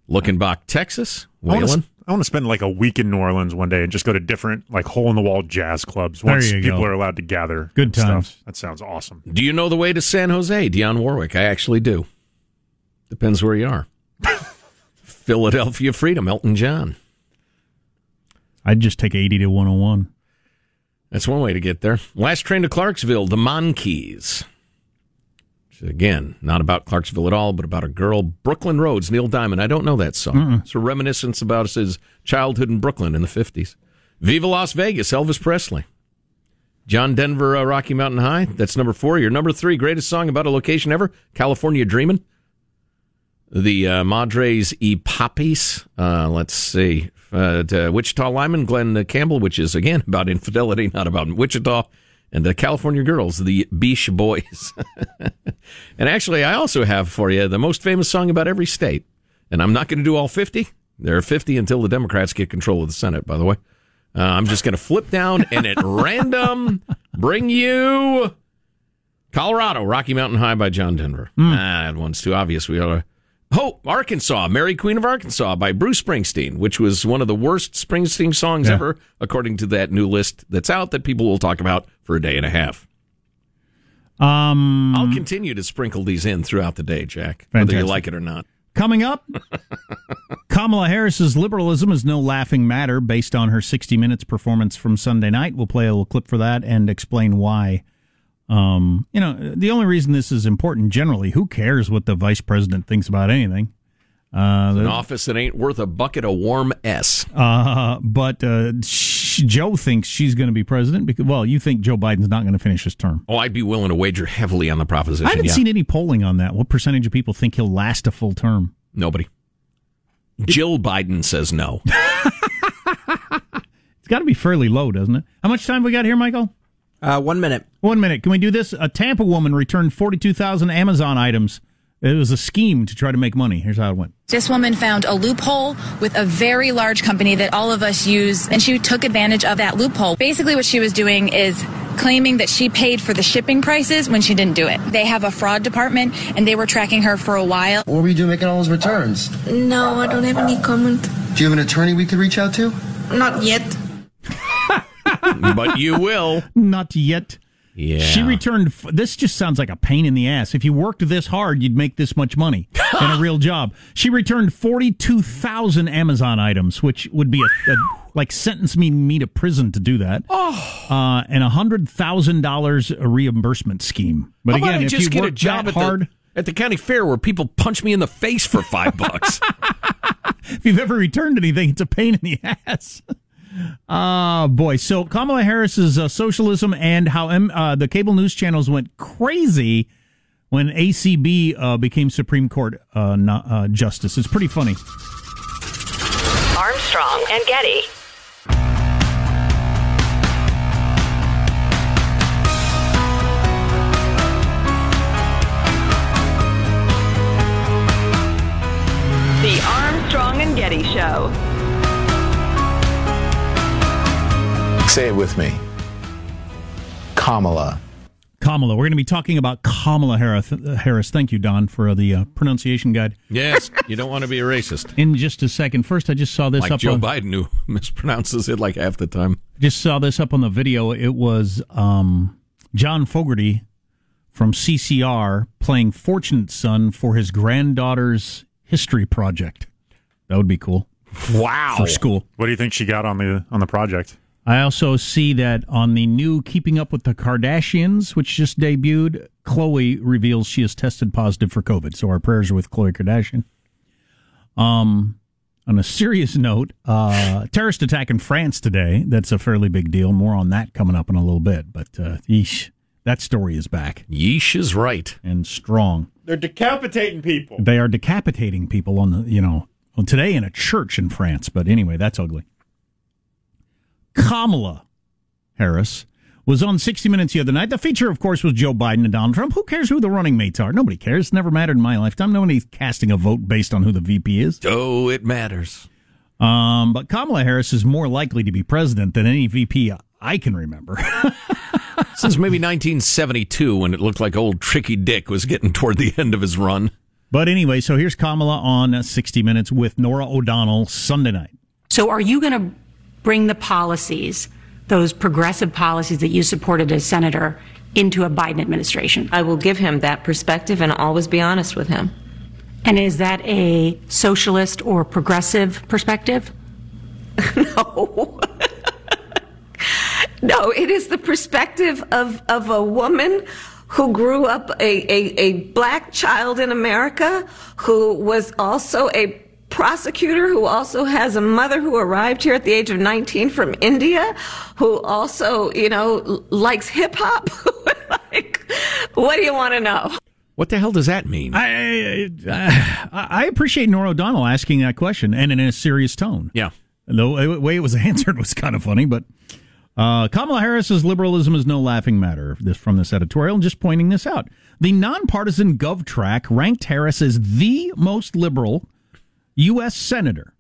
Luckenbach, 0.09 0.59
Texas, 0.69 1.27
I 1.43 1.47
want, 1.47 1.65
Waylon. 1.65 1.83
to, 1.83 1.89
I 2.09 2.11
want 2.13 2.23
to 2.23 2.25
spend 2.25 2.47
like 2.47 2.63
a 2.63 2.69
week 2.71 2.99
in 2.99 3.11
New 3.11 3.19
Orleans 3.19 3.55
one 3.55 3.69
day 3.69 3.83
and 3.83 3.93
just 3.93 4.07
go 4.07 4.15
to 4.15 4.19
different 4.21 4.65
like 4.73 4.87
hole 4.87 5.11
in 5.11 5.17
the 5.17 5.21
wall 5.21 5.43
jazz 5.43 5.85
clubs 5.85 6.23
There 6.23 6.33
once 6.33 6.51
people 6.51 6.79
go. 6.79 6.85
are 6.85 6.93
allowed 6.93 7.17
to 7.17 7.23
gather. 7.23 7.71
Good 7.75 7.89
and 7.89 7.97
stuff. 7.97 8.09
times. 8.09 8.37
That 8.47 8.57
sounds 8.57 8.81
awesome. 8.81 9.23
Do 9.31 9.45
you 9.45 9.53
know 9.53 9.69
the 9.69 9.77
way 9.77 9.93
to 9.93 10.01
San 10.01 10.31
Jose, 10.31 10.71
Dionne 10.71 11.01
Warwick? 11.01 11.37
I 11.37 11.43
actually 11.43 11.81
do. 11.81 12.07
Depends 13.11 13.43
where 13.43 13.55
you 13.55 13.67
are. 13.69 13.87
Philadelphia 14.95 15.93
Freedom, 15.93 16.27
Elton 16.29 16.57
John. 16.57 16.97
I'd 18.65 18.81
just 18.81 18.99
take 18.99 19.15
80 19.15 19.39
to 19.39 19.47
101. 19.47 20.11
That's 21.11 21.29
one 21.29 21.41
way 21.43 21.53
to 21.53 21.61
get 21.61 21.83
there. 21.83 21.99
Last 22.15 22.41
train 22.41 22.63
to 22.63 22.69
Clarksville, 22.71 23.27
the 23.27 23.37
Monkees. 23.37 24.45
Again, 25.83 26.37
not 26.43 26.61
about 26.61 26.85
Clarksville 26.85 27.27
at 27.27 27.33
all, 27.33 27.53
but 27.53 27.65
about 27.65 27.85
a 27.85 27.89
girl. 27.89 28.23
Brooklyn 28.23 28.81
Roads, 28.81 29.11
Neil 29.11 29.29
Diamond. 29.29 29.63
I 29.63 29.67
don't 29.67 29.85
know 29.85 29.97
that 29.97 30.15
song. 30.17 30.61
It's 30.65 30.75
a 30.75 30.79
reminiscence 30.79 31.41
about 31.41 31.71
his 31.71 31.99
childhood 32.25 32.69
in 32.69 32.81
Brooklyn 32.81 33.15
in 33.15 33.23
the 33.23 33.29
50s. 33.29 33.77
Viva 34.21 34.47
Las 34.47 34.73
Vegas, 34.73 35.13
Elvis 35.13 35.41
Presley. 35.41 35.85
John 36.87 37.15
Denver, 37.15 37.57
uh, 37.57 37.65
Rocky 37.65 37.95
Mountain 37.95 38.21
High. 38.21 38.47
That's 38.47 38.77
number 38.77 38.93
four. 38.93 39.19
Your 39.19 39.31
number 39.31 39.53
three 39.53 39.77
greatest 39.77 40.09
song 40.09 40.29
about 40.29 40.47
a 40.47 40.51
location 40.51 40.91
ever, 40.91 41.13
California 41.35 41.85
Dreamin'. 41.85 42.25
the 43.51 43.87
uh, 43.87 44.05
Madres 44.05 44.75
y 44.81 45.01
Papis. 45.05 45.85
Uh, 45.99 46.29
let's 46.29 46.55
see. 46.55 47.11
Uh, 47.31 47.63
to 47.65 47.91
Wichita 47.91 48.29
lineman 48.31 48.65
Glen 48.65 49.05
Campbell, 49.05 49.39
which 49.39 49.59
is 49.59 49.75
again 49.75 50.03
about 50.09 50.29
infidelity, 50.31 50.91
not 50.95 51.07
about 51.07 51.31
Wichita. 51.33 51.83
And 52.31 52.45
the 52.45 52.55
California 52.55 53.03
Girls, 53.03 53.39
the 53.39 53.67
Beach 53.79 54.11
Boys. 54.13 54.75
and 55.99 56.09
actually, 56.09 56.45
I 56.45 56.55
also 56.55 56.85
have 56.85 57.09
for 57.09 57.31
you 57.31 57.49
the 57.49 57.59
most 57.59 57.83
famous 57.83 58.09
song 58.09 58.29
about 58.29 58.49
every 58.49 58.67
state. 58.67 59.07
And 59.51 59.63
I'm 59.63 59.73
not 59.73 59.89
going 59.89 59.99
to 59.99 60.05
do 60.05 60.15
all 60.15 60.29
50. 60.29 60.69
There 60.99 61.17
are 61.17 61.23
50 61.23 61.57
until 61.57 61.81
the 61.81 61.89
Democrats 61.89 62.33
get 62.33 62.51
control 62.51 62.83
of 62.83 62.89
the 62.89 62.95
Senate, 62.95 63.27
by 63.27 63.39
the 63.39 63.45
way. 63.45 63.57
Uh, 64.15 64.23
I'm 64.23 64.47
just 64.47 64.65
going 64.65 64.73
to 64.73 64.79
flip 64.79 65.11
down 65.11 65.45
and 65.51 65.67
at 65.67 65.79
random 65.85 66.83
bring 67.17 67.49
you 67.49 68.35
Colorado, 69.33 69.85
Rocky 69.85 70.15
Mountain 70.15 70.39
High 70.39 70.55
by 70.55 70.71
John 70.71 70.97
Denver. 70.97 71.31
Hmm. 71.37 71.53
Ah, 71.53 71.83
that 71.87 71.97
one's 71.97 72.21
too 72.21 72.35
obvious. 72.35 72.69
We 72.69 72.79
are. 72.79 73.05
Oh, 73.51 73.81
Arkansas, 73.87 74.49
Mary 74.49 74.75
Queen 74.75 74.99
of 74.99 75.05
Arkansas 75.07 75.57
by 75.57 75.73
Bruce 75.73 76.03
Springsteen, 76.03 76.59
which 76.59 76.79
was 76.79 77.07
one 77.07 77.23
of 77.23 77.29
the 77.29 77.35
worst 77.35 77.73
Springsteen 77.73 78.35
songs 78.35 78.69
Yeah. 78.69 78.75
ever, 78.75 78.99
according 79.21 79.57
to 79.59 79.67
that 79.69 79.91
new 79.91 80.07
list 80.07 80.45
that's 80.51 80.69
out 80.69 80.91
that 80.91 81.03
people 81.03 81.27
will 81.27 81.39
talk 81.39 81.61
about 81.61 81.87
for 82.03 82.15
a 82.17 82.21
day 82.21 82.37
and 82.37 82.45
a 82.45 82.51
half. 82.51 82.87
Um, 84.21 84.95
I'll 84.97 85.13
continue 85.15 85.55
to 85.55 85.63
sprinkle 85.63 86.03
these 86.05 86.27
in 86.27 86.43
throughout 86.43 86.75
the 86.75 86.83
day, 86.83 87.07
Jack, 87.07 87.47
whether 87.53 87.77
you 87.77 87.87
like 87.87 88.07
it 88.09 88.15
or 88.15 88.21
not. 88.21 88.45
Coming 88.75 89.03
up, 89.03 89.25
Kamala 90.49 90.89
Harris's 90.89 91.37
liberalism 91.37 91.91
is 91.91 92.05
no 92.05 92.21
laughing 92.21 92.67
matter 92.67 93.01
based 93.01 93.35
on 93.35 93.49
her 93.49 93.61
60 93.61 93.97
Minutes 93.97 94.25
performance 94.25 94.77
from 94.77 94.97
Sunday 94.97 95.31
night. 95.31 95.55
We'll 95.57 95.67
play 95.67 95.87
a 95.87 95.93
little 95.93 96.05
clip 96.05 96.29
for 96.29 96.37
that 96.39 96.65
and 96.65 96.91
explain 96.91 97.39
why. 97.39 97.83
Um, 98.49 99.07
you 99.13 99.21
know, 99.21 99.53
the 99.55 99.71
only 99.71 99.87
reason 99.87 100.13
this 100.13 100.33
is 100.33 100.47
important 100.47 100.91
generally, 100.91 101.31
who 101.31 101.47
cares 101.47 101.91
what 101.91 102.07
the 102.07 102.15
vice 102.15 102.41
president 102.41 102.87
thinks 102.87 103.09
about 103.09 103.31
anything? 103.31 103.73
Uh, 104.33 104.75
An 104.77 104.87
office 104.87 105.25
that 105.25 105.37
ain't 105.37 105.55
worth 105.55 105.79
a 105.79 105.87
bucket 105.87 106.25
of 106.25 106.37
warm 106.37 106.73
S. 106.85 107.25
uh, 107.35 107.99
but 108.03 108.45
uh, 108.45 108.73
sh- 108.83 109.43
Joe 109.47 109.75
thinks 109.77 110.07
she's 110.07 110.35
going 110.35 110.49
to 110.49 110.53
be 110.53 110.65
president 110.65 111.07
because, 111.07 111.25
well, 111.25 111.47
you 111.47 111.59
think 111.59 111.81
Joe 111.81 111.97
Biden's 111.97 112.29
not 112.29 112.43
going 112.43 112.53
to 112.53 112.59
finish 112.59 112.85
his 112.85 112.95
term. 112.95 113.25
Oh, 113.29 113.39
I'd 113.39 113.55
be 113.55 113.63
willing 113.63 113.89
to 113.89 113.95
wager 113.95 114.27
heavily 114.27 114.69
on 114.69 114.79
the 114.79 114.85
proposition. 114.85 115.27
I 115.27 115.31
haven't 115.31 115.47
yeah. 115.47 115.53
seen 115.53 115.67
any 115.67 115.83
polling 115.83 116.25
on 116.25 116.37
that. 116.39 116.55
What 116.55 116.69
percentage 116.69 117.07
of 117.07 117.13
people 117.13 117.33
think 117.33 117.55
he'll 117.55 117.73
last 117.73 118.07
a 118.07 118.11
full 118.11 118.33
term? 118.33 118.75
Nobody. 118.93 119.29
Jill 120.45 120.79
Biden 120.79 121.25
says 121.25 121.53
no. 121.53 121.83
It's 124.09 124.15
got 124.15 124.21
to 124.21 124.25
be 124.25 124.33
fairly 124.33 124.71
low, 124.71 124.91
doesn't 124.91 125.17
it? 125.17 125.25
How 125.43 125.51
much 125.51 125.67
time 125.67 125.83
we 125.83 125.93
got 125.93 126.07
here, 126.07 126.17
Michael? 126.17 126.49
Uh, 127.01 127.21
one 127.21 127.41
minute. 127.41 127.65
One 127.81 128.01
minute. 128.01 128.23
Can 128.23 128.33
we 128.33 128.39
do 128.39 128.51
this? 128.51 128.75
A 128.79 128.89
Tampa 128.89 129.25
woman 129.25 129.55
returned 129.55 129.93
42,000 129.93 130.71
Amazon 130.71 131.17
items. 131.17 131.61
It 132.01 132.15
was 132.15 132.31
a 132.31 132.37
scheme 132.37 132.87
to 132.87 132.95
try 132.95 133.11
to 133.11 133.19
make 133.19 133.35
money. 133.35 133.59
Here's 133.59 133.77
how 133.77 133.91
it 133.91 133.97
went. 133.97 134.15
This 134.29 134.49
woman 134.49 134.75
found 134.75 135.05
a 135.05 135.15
loophole 135.15 135.75
with 136.01 136.17
a 136.17 136.25
very 136.25 136.71
large 136.71 137.03
company 137.03 137.35
that 137.37 137.53
all 137.53 137.73
of 137.73 137.83
us 137.83 138.07
use, 138.07 138.49
and 138.49 138.63
she 138.63 138.79
took 138.79 139.03
advantage 139.03 139.45
of 139.45 139.59
that 139.59 139.77
loophole. 139.77 140.15
Basically, 140.15 140.55
what 140.55 140.65
she 140.65 140.79
was 140.79 140.93
doing 140.93 141.29
is 141.33 141.61
claiming 141.97 142.37
that 142.37 142.49
she 142.49 142.69
paid 142.69 143.01
for 143.01 143.13
the 143.15 143.23
shipping 143.23 143.63
prices 143.63 144.09
when 144.09 144.21
she 144.21 144.33
didn't 144.37 144.55
do 144.55 144.69
it. 144.69 144.79
They 144.93 145.07
have 145.07 145.25
a 145.25 145.31
fraud 145.33 145.65
department, 145.65 146.15
and 146.37 146.47
they 146.47 146.55
were 146.55 146.67
tracking 146.67 147.03
her 147.03 147.17
for 147.17 147.35
a 147.35 147.45
while. 147.45 147.83
What 147.87 148.03
were 148.03 148.09
you 148.09 148.15
doing 148.15 148.31
making 148.31 148.47
all 148.47 148.59
those 148.59 148.69
returns? 148.69 149.29
No, 149.49 149.95
I 149.95 150.07
don't 150.07 150.23
have 150.23 150.39
any 150.39 150.61
comment. 150.63 151.03
Do 151.35 151.43
you 151.43 151.51
have 151.51 151.59
an 151.59 151.65
attorney 151.65 151.95
we 151.95 152.07
could 152.07 152.19
reach 152.19 152.39
out 152.39 152.55
to? 152.55 152.73
Not 153.11 153.43
yet. 153.43 153.63
But 155.21 155.79
you 155.79 155.99
will. 155.99 156.43
Not 156.55 156.95
yet. 156.97 157.39
Yeah. 157.75 158.01
She 158.01 158.23
returned. 158.23 158.69
f- 158.69 158.87
This 158.93 159.15
just 159.15 159.37
sounds 159.37 159.57
like 159.59 159.71
a 159.71 159.77
pain 159.77 160.05
in 160.05 160.15
the 160.15 160.27
ass. 160.29 160.53
If 160.53 160.65
you 160.65 160.73
worked 160.73 161.07
this 161.09 161.29
hard, 161.29 161.63
you'd 161.63 161.77
make 161.77 161.95
this 161.97 162.17
much 162.17 162.37
money 162.37 162.69
in 163.01 163.11
a 163.11 163.19
real 163.19 163.39
job. 163.39 163.73
She 163.95 164.11
returned 164.11 164.53
42,000 164.53 165.87
Amazon 165.89 166.41
items, 166.41 166.83
which 166.83 167.09
would 167.13 167.31
be 167.31 167.41
a, 167.41 167.71
a 167.73 167.77
like 168.15 168.33
sentence 168.33 168.77
me, 168.77 168.91
me 168.91 169.21
to 169.21 169.29
prison 169.29 169.71
to 169.73 169.79
do 169.81 169.97
that. 169.99 170.25
Oh. 170.29 170.87
Uh, 170.91 171.23
and 171.29 171.45
a 171.45 171.49
$100,000 171.51 173.01
a 173.01 173.09
reimbursement 173.09 173.83
scheme. 173.83 174.33
But 174.45 174.59
How 174.59 174.67
again, 174.67 174.83
if 174.83 174.93
you 174.93 175.09
get 175.09 175.23
work 175.23 175.29
a 175.31 175.35
job 175.35 175.67
that 175.67 175.77
at 175.77 175.83
hard, 175.83 176.01
the, 176.35 176.39
at 176.41 176.47
the 176.47 176.53
county 176.53 176.77
fair 176.77 177.07
where 177.07 177.17
people 177.17 177.47
punch 177.47 177.85
me 177.85 177.93
in 177.93 178.01
the 178.01 178.09
face 178.09 178.45
for 178.45 178.61
five 178.63 178.97
bucks. 178.97 179.39
if 180.49 180.65
you've 180.67 180.79
ever 180.81 180.95
returned 180.97 181.39
anything, 181.39 181.71
it's 181.71 181.81
a 181.81 181.87
pain 181.87 182.15
in 182.15 182.21
the 182.23 182.41
ass. 182.67 183.03
Ah, 183.89 184.47
boy. 184.49 184.77
So 184.77 185.05
Kamala 185.05 185.43
Harris's 185.43 185.99
uh, 185.99 186.09
socialism 186.09 186.75
and 186.75 187.09
how 187.09 187.29
M- 187.29 187.51
uh, 187.53 187.75
the 187.75 187.89
cable 187.89 188.15
news 188.15 188.35
channels 188.35 188.69
went 188.71 188.97
crazy 188.97 189.89
when 190.51 190.69
ACB 190.69 191.55
uh, 191.59 191.77
became 191.77 192.11
Supreme 192.11 192.49
Court 192.49 192.81
uh, 192.95 193.17
no- 193.17 193.43
uh, 193.45 193.69
justice. 193.69 194.17
It's 194.19 194.29
pretty 194.29 194.49
funny. 194.49 194.77
Armstrong 196.57 197.25
and 197.31 197.45
Getty. 197.47 197.83
The 209.43 209.61
Armstrong 209.65 210.41
and 210.41 210.57
Getty 210.57 210.83
Show. 210.83 211.31
Say 214.89 215.09
it 215.09 215.15
with 215.15 215.37
me. 215.39 215.53
Kamala. 217.15 217.79
Kamala. 218.41 218.75
We're 218.75 218.85
going 218.85 218.93
to 218.93 218.97
be 218.97 219.05
talking 219.05 219.37
about 219.39 219.63
Kamala 219.63 220.17
Harris. 220.19 220.51
Harris. 220.81 221.11
Thank 221.11 221.31
you, 221.31 221.39
Don, 221.39 221.69
for 221.69 221.95
the 221.95 222.15
uh, 222.15 222.25
pronunciation 222.35 222.93
guide. 222.93 223.15
yes, 223.29 223.71
you 223.87 223.97
don't 223.97 224.11
want 224.11 224.23
to 224.23 224.29
be 224.29 224.39
a 224.41 224.43
racist. 224.43 224.93
In 224.99 225.15
just 225.15 225.43
a 225.43 225.49
second. 225.49 225.85
First, 225.85 226.09
I 226.11 226.15
just 226.15 226.35
saw 226.35 226.49
this 226.51 226.63
Like 226.63 226.73
up 226.73 226.81
Joe 226.81 226.95
on, 226.95 227.01
Biden, 227.01 227.33
who 227.35 227.45
mispronounces 227.73 228.49
it 228.49 228.59
like 228.59 228.77
half 228.77 228.97
the 228.97 229.07
time. 229.07 229.39
just 229.61 229.81
saw 229.81 229.99
this 229.99 230.19
up 230.19 230.33
on 230.33 230.41
the 230.41 230.49
video. 230.49 230.91
It 230.93 231.15
was 231.15 231.63
um, 231.71 232.39
John 232.75 233.05
Fogerty 233.07 233.63
from 234.31 234.53
CCR 234.53 235.47
playing 235.61 235.93
Fortunate 235.93 236.51
Son 236.51 236.91
for 236.91 237.15
his 237.15 237.31
granddaughter's 237.31 238.47
history 238.65 239.05
project. 239.07 239.67
That 240.29 240.39
would 240.39 240.49
be 240.49 240.57
cool 240.59 240.89
Wow. 241.33 241.75
for 241.79 241.87
school. 241.87 242.25
What 242.37 242.47
do 242.47 242.51
you 242.53 242.57
think 242.57 242.73
she 242.73 242.85
got 242.85 243.05
on 243.05 243.19
the 243.19 243.45
on 243.51 243.61
the 243.61 243.67
project? 243.67 244.17
I 244.49 244.63
also 244.63 244.97
see 244.97 245.35
that 245.35 245.63
on 245.69 245.93
the 245.93 246.07
new 246.07 246.41
Keeping 246.41 246.79
Up 246.79 246.91
with 246.91 247.03
the 247.03 247.15
Kardashians, 247.15 248.17
which 248.17 248.35
just 248.35 248.59
debuted, 248.59 249.29
Khloe 249.45 249.99
reveals 250.01 250.47
she 250.47 250.63
has 250.63 250.75
tested 250.75 251.13
positive 251.13 251.53
for 251.53 251.61
COVID. 251.61 251.95
So 251.95 252.09
our 252.09 252.19
prayers 252.19 252.51
are 252.51 252.55
with 252.55 252.71
Khloe 252.71 252.95
Kardashian. 252.95 253.45
Um, 254.57 255.21
on 255.67 255.79
a 255.79 255.83
serious 255.83 256.35
note, 256.39 256.73
uh, 256.87 257.45
terrorist 257.53 257.83
attack 257.83 258.09
in 258.09 258.19
France 258.21 258.59
today. 258.59 259.05
That's 259.07 259.33
a 259.33 259.39
fairly 259.39 259.69
big 259.69 259.91
deal. 259.91 260.15
More 260.15 260.35
on 260.35 260.49
that 260.49 260.73
coming 260.73 260.97
up 260.97 261.11
in 261.11 261.17
a 261.17 261.23
little 261.23 261.41
bit. 261.41 261.71
But 261.71 261.89
uh, 261.99 262.17
yeesh, 262.27 262.71
that 263.05 263.21
story 263.21 263.55
is 263.55 263.67
back 263.67 264.07
Yeesh 264.11 264.57
is 264.57 264.75
right. 264.75 265.15
and 265.23 265.47
strong. 265.47 266.11
They're 266.25 266.37
decapitating 266.37 267.21
people. 267.21 267.59
They 267.61 267.79
are 267.79 267.87
decapitating 267.87 268.67
people 268.69 268.99
on 268.99 269.11
the, 269.11 269.31
you 269.31 269.43
know, 269.43 269.69
well, 269.95 270.07
today 270.07 270.33
in 270.33 270.43
a 270.43 270.51
church 270.51 270.99
in 270.99 271.11
France. 271.11 271.51
But 271.51 271.69
anyway, 271.69 271.99
that's 271.99 272.19
ugly. 272.19 272.45
Kamala 274.15 274.85
Harris 275.55 276.07
was 276.47 276.63
on 276.63 276.79
60 276.79 277.09
Minutes 277.11 277.35
the 277.35 277.41
other 277.41 277.53
night. 277.53 277.69
The 277.71 277.77
feature, 277.79 278.11
of 278.11 278.19
course, 278.21 278.43
was 278.43 278.55
Joe 278.55 278.73
Biden 278.73 279.05
and 279.05 279.13
Donald 279.13 279.35
Trump. 279.35 279.53
Who 279.53 279.65
cares 279.65 279.91
who 279.91 280.01
the 280.01 280.11
running 280.11 280.37
mates 280.37 280.59
are? 280.59 280.73
Nobody 280.73 280.97
cares. 280.97 281.27
It's 281.27 281.33
never 281.33 281.51
mattered 281.51 281.77
in 281.77 281.83
my 281.83 281.99
lifetime. 281.99 282.33
Nobody's 282.33 282.65
casting 282.65 283.11
a 283.11 283.17
vote 283.19 283.47
based 283.47 283.75
on 283.75 283.83
who 283.83 283.93
the 283.93 284.01
VP 284.01 284.41
is. 284.41 284.61
Oh, 284.65 285.11
it 285.11 285.25
matters. 285.25 285.89
Um, 286.41 286.93
but 286.93 287.09
Kamala 287.09 287.45
Harris 287.45 287.73
is 287.73 287.85
more 287.85 288.09
likely 288.09 288.43
to 288.45 288.53
be 288.53 288.63
president 288.63 289.13
than 289.15 289.27
any 289.27 289.47
VP 289.47 289.93
I 290.21 290.39
can 290.39 290.57
remember. 290.57 290.97
Since 292.17 292.37
maybe 292.37 292.59
1972, 292.59 293.77
when 293.77 293.93
it 293.93 294.01
looked 294.01 294.21
like 294.21 294.37
old 294.37 294.61
Tricky 294.61 294.97
Dick 294.97 295.29
was 295.29 295.45
getting 295.45 295.73
toward 295.73 295.99
the 295.99 296.15
end 296.17 296.35
of 296.35 296.41
his 296.41 296.57
run. 296.57 296.91
but 297.31 297.49
anyway, 297.49 297.81
so 297.81 297.97
here's 297.97 298.15
Kamala 298.15 298.59
on 298.59 299.03
60 299.03 299.43
Minutes 299.43 299.71
with 299.71 299.99
Norah 299.99 300.29
O'Donnell 300.29 300.87
Sunday 300.87 301.33
night. 301.33 301.51
So, 301.91 302.11
are 302.11 302.21
you 302.21 302.41
going 302.41 302.53
to 302.53 302.75
bring 303.23 303.47
the 303.47 303.55
policies, 303.55 304.49
those 304.89 305.13
progressive 305.13 305.73
policies 305.73 306.19
that 306.19 306.29
you 306.29 306.43
supported 306.43 306.93
as 306.93 307.05
senator, 307.05 307.59
into 307.95 308.25
a 308.25 308.31
Biden 308.31 308.61
administration? 308.61 309.29
I 309.33 309.43
will 309.43 309.57
give 309.57 309.79
him 309.79 310.01
that 310.01 310.25
perspective 310.25 310.81
and 310.81 310.93
always 310.93 311.27
be 311.27 311.41
honest 311.41 311.77
with 311.77 311.89
him. 311.89 312.11
And 312.85 312.99
is 312.99 313.19
that 313.19 313.41
a 313.45 313.99
socialist 314.09 314.85
or 314.87 315.05
progressive 315.05 315.83
perspective? 315.89 316.53
No. 317.57 318.41
no, 320.43 320.71
it 320.71 320.91
is 320.91 321.07
the 321.07 321.19
perspective 321.19 322.03
of, 322.11 322.43
of 322.49 322.69
a 322.69 322.83
woman 322.83 323.45
who 323.89 324.13
grew 324.13 324.45
up 324.45 324.71
a, 324.81 325.13
a, 325.13 325.35
a 325.39 325.53
black 325.73 326.13
child 326.13 326.61
in 326.61 326.71
America, 326.71 327.49
who 327.77 328.15
was 328.15 328.53
also 328.59 329.09
a 329.15 329.41
prosecutor, 329.79 330.49
who 330.49 330.65
also 330.65 331.05
has 331.05 331.37
a 331.37 331.41
mother 331.41 331.81
who 331.81 331.95
arrived 331.95 332.43
here 332.43 332.53
at 332.53 332.65
the 332.65 332.73
age 332.73 332.91
of 332.91 332.99
19 332.99 333.49
from 333.49 333.77
India, 333.81 334.35
who 334.75 335.01
also, 335.03 335.71
you 335.71 335.89
know, 335.89 336.45
likes 336.51 336.89
hip 336.89 337.15
hop. 337.17 337.49
like, 338.33 338.69
what 339.15 339.37
do 339.37 339.43
you 339.43 339.55
want 339.55 339.75
to 339.75 339.79
know? 339.79 340.19
What 340.57 340.71
the 340.71 340.81
hell 340.81 340.91
does 340.91 341.07
that 341.07 341.27
mean? 341.27 341.55
I, 341.55 342.29
I 342.49 343.09
I 343.13 343.45
appreciate 343.45 343.89
Norah 343.89 344.11
O'Donnell 344.11 344.49
asking 344.49 344.81
that 344.81 344.97
question 344.97 345.33
and 345.33 345.53
in 345.53 345.61
a 345.61 345.71
serious 345.71 346.17
tone. 346.17 346.51
Yeah. 346.55 346.71
The 347.07 347.61
way 347.61 347.77
it 347.77 347.81
was 347.81 347.95
answered 348.11 348.37
was 348.37 348.55
kind 348.55 348.75
of 348.75 348.83
funny, 348.83 349.05
but 349.05 349.23
uh, 349.97 350.27
Kamala 350.27 350.59
Harris's 350.61 351.05
liberalism 351.05 351.55
is 351.55 351.67
no 351.67 351.81
laughing 351.81 352.19
matter. 352.19 352.57
This 352.59 352.77
from 352.77 352.97
this 352.97 353.13
editorial, 353.13 353.55
and 353.55 353.63
just 353.63 353.79
pointing 353.79 354.09
this 354.09 354.27
out. 354.27 354.49
The 354.81 354.91
nonpartisan 354.91 355.79
GovTrack 355.79 356.47
ranked 356.51 356.83
Harris 356.85 357.23
as 357.23 357.41
the 357.41 357.93
most 357.97 358.35
liberal 358.35 358.89
U.S. 359.59 359.97
senator 359.97 360.55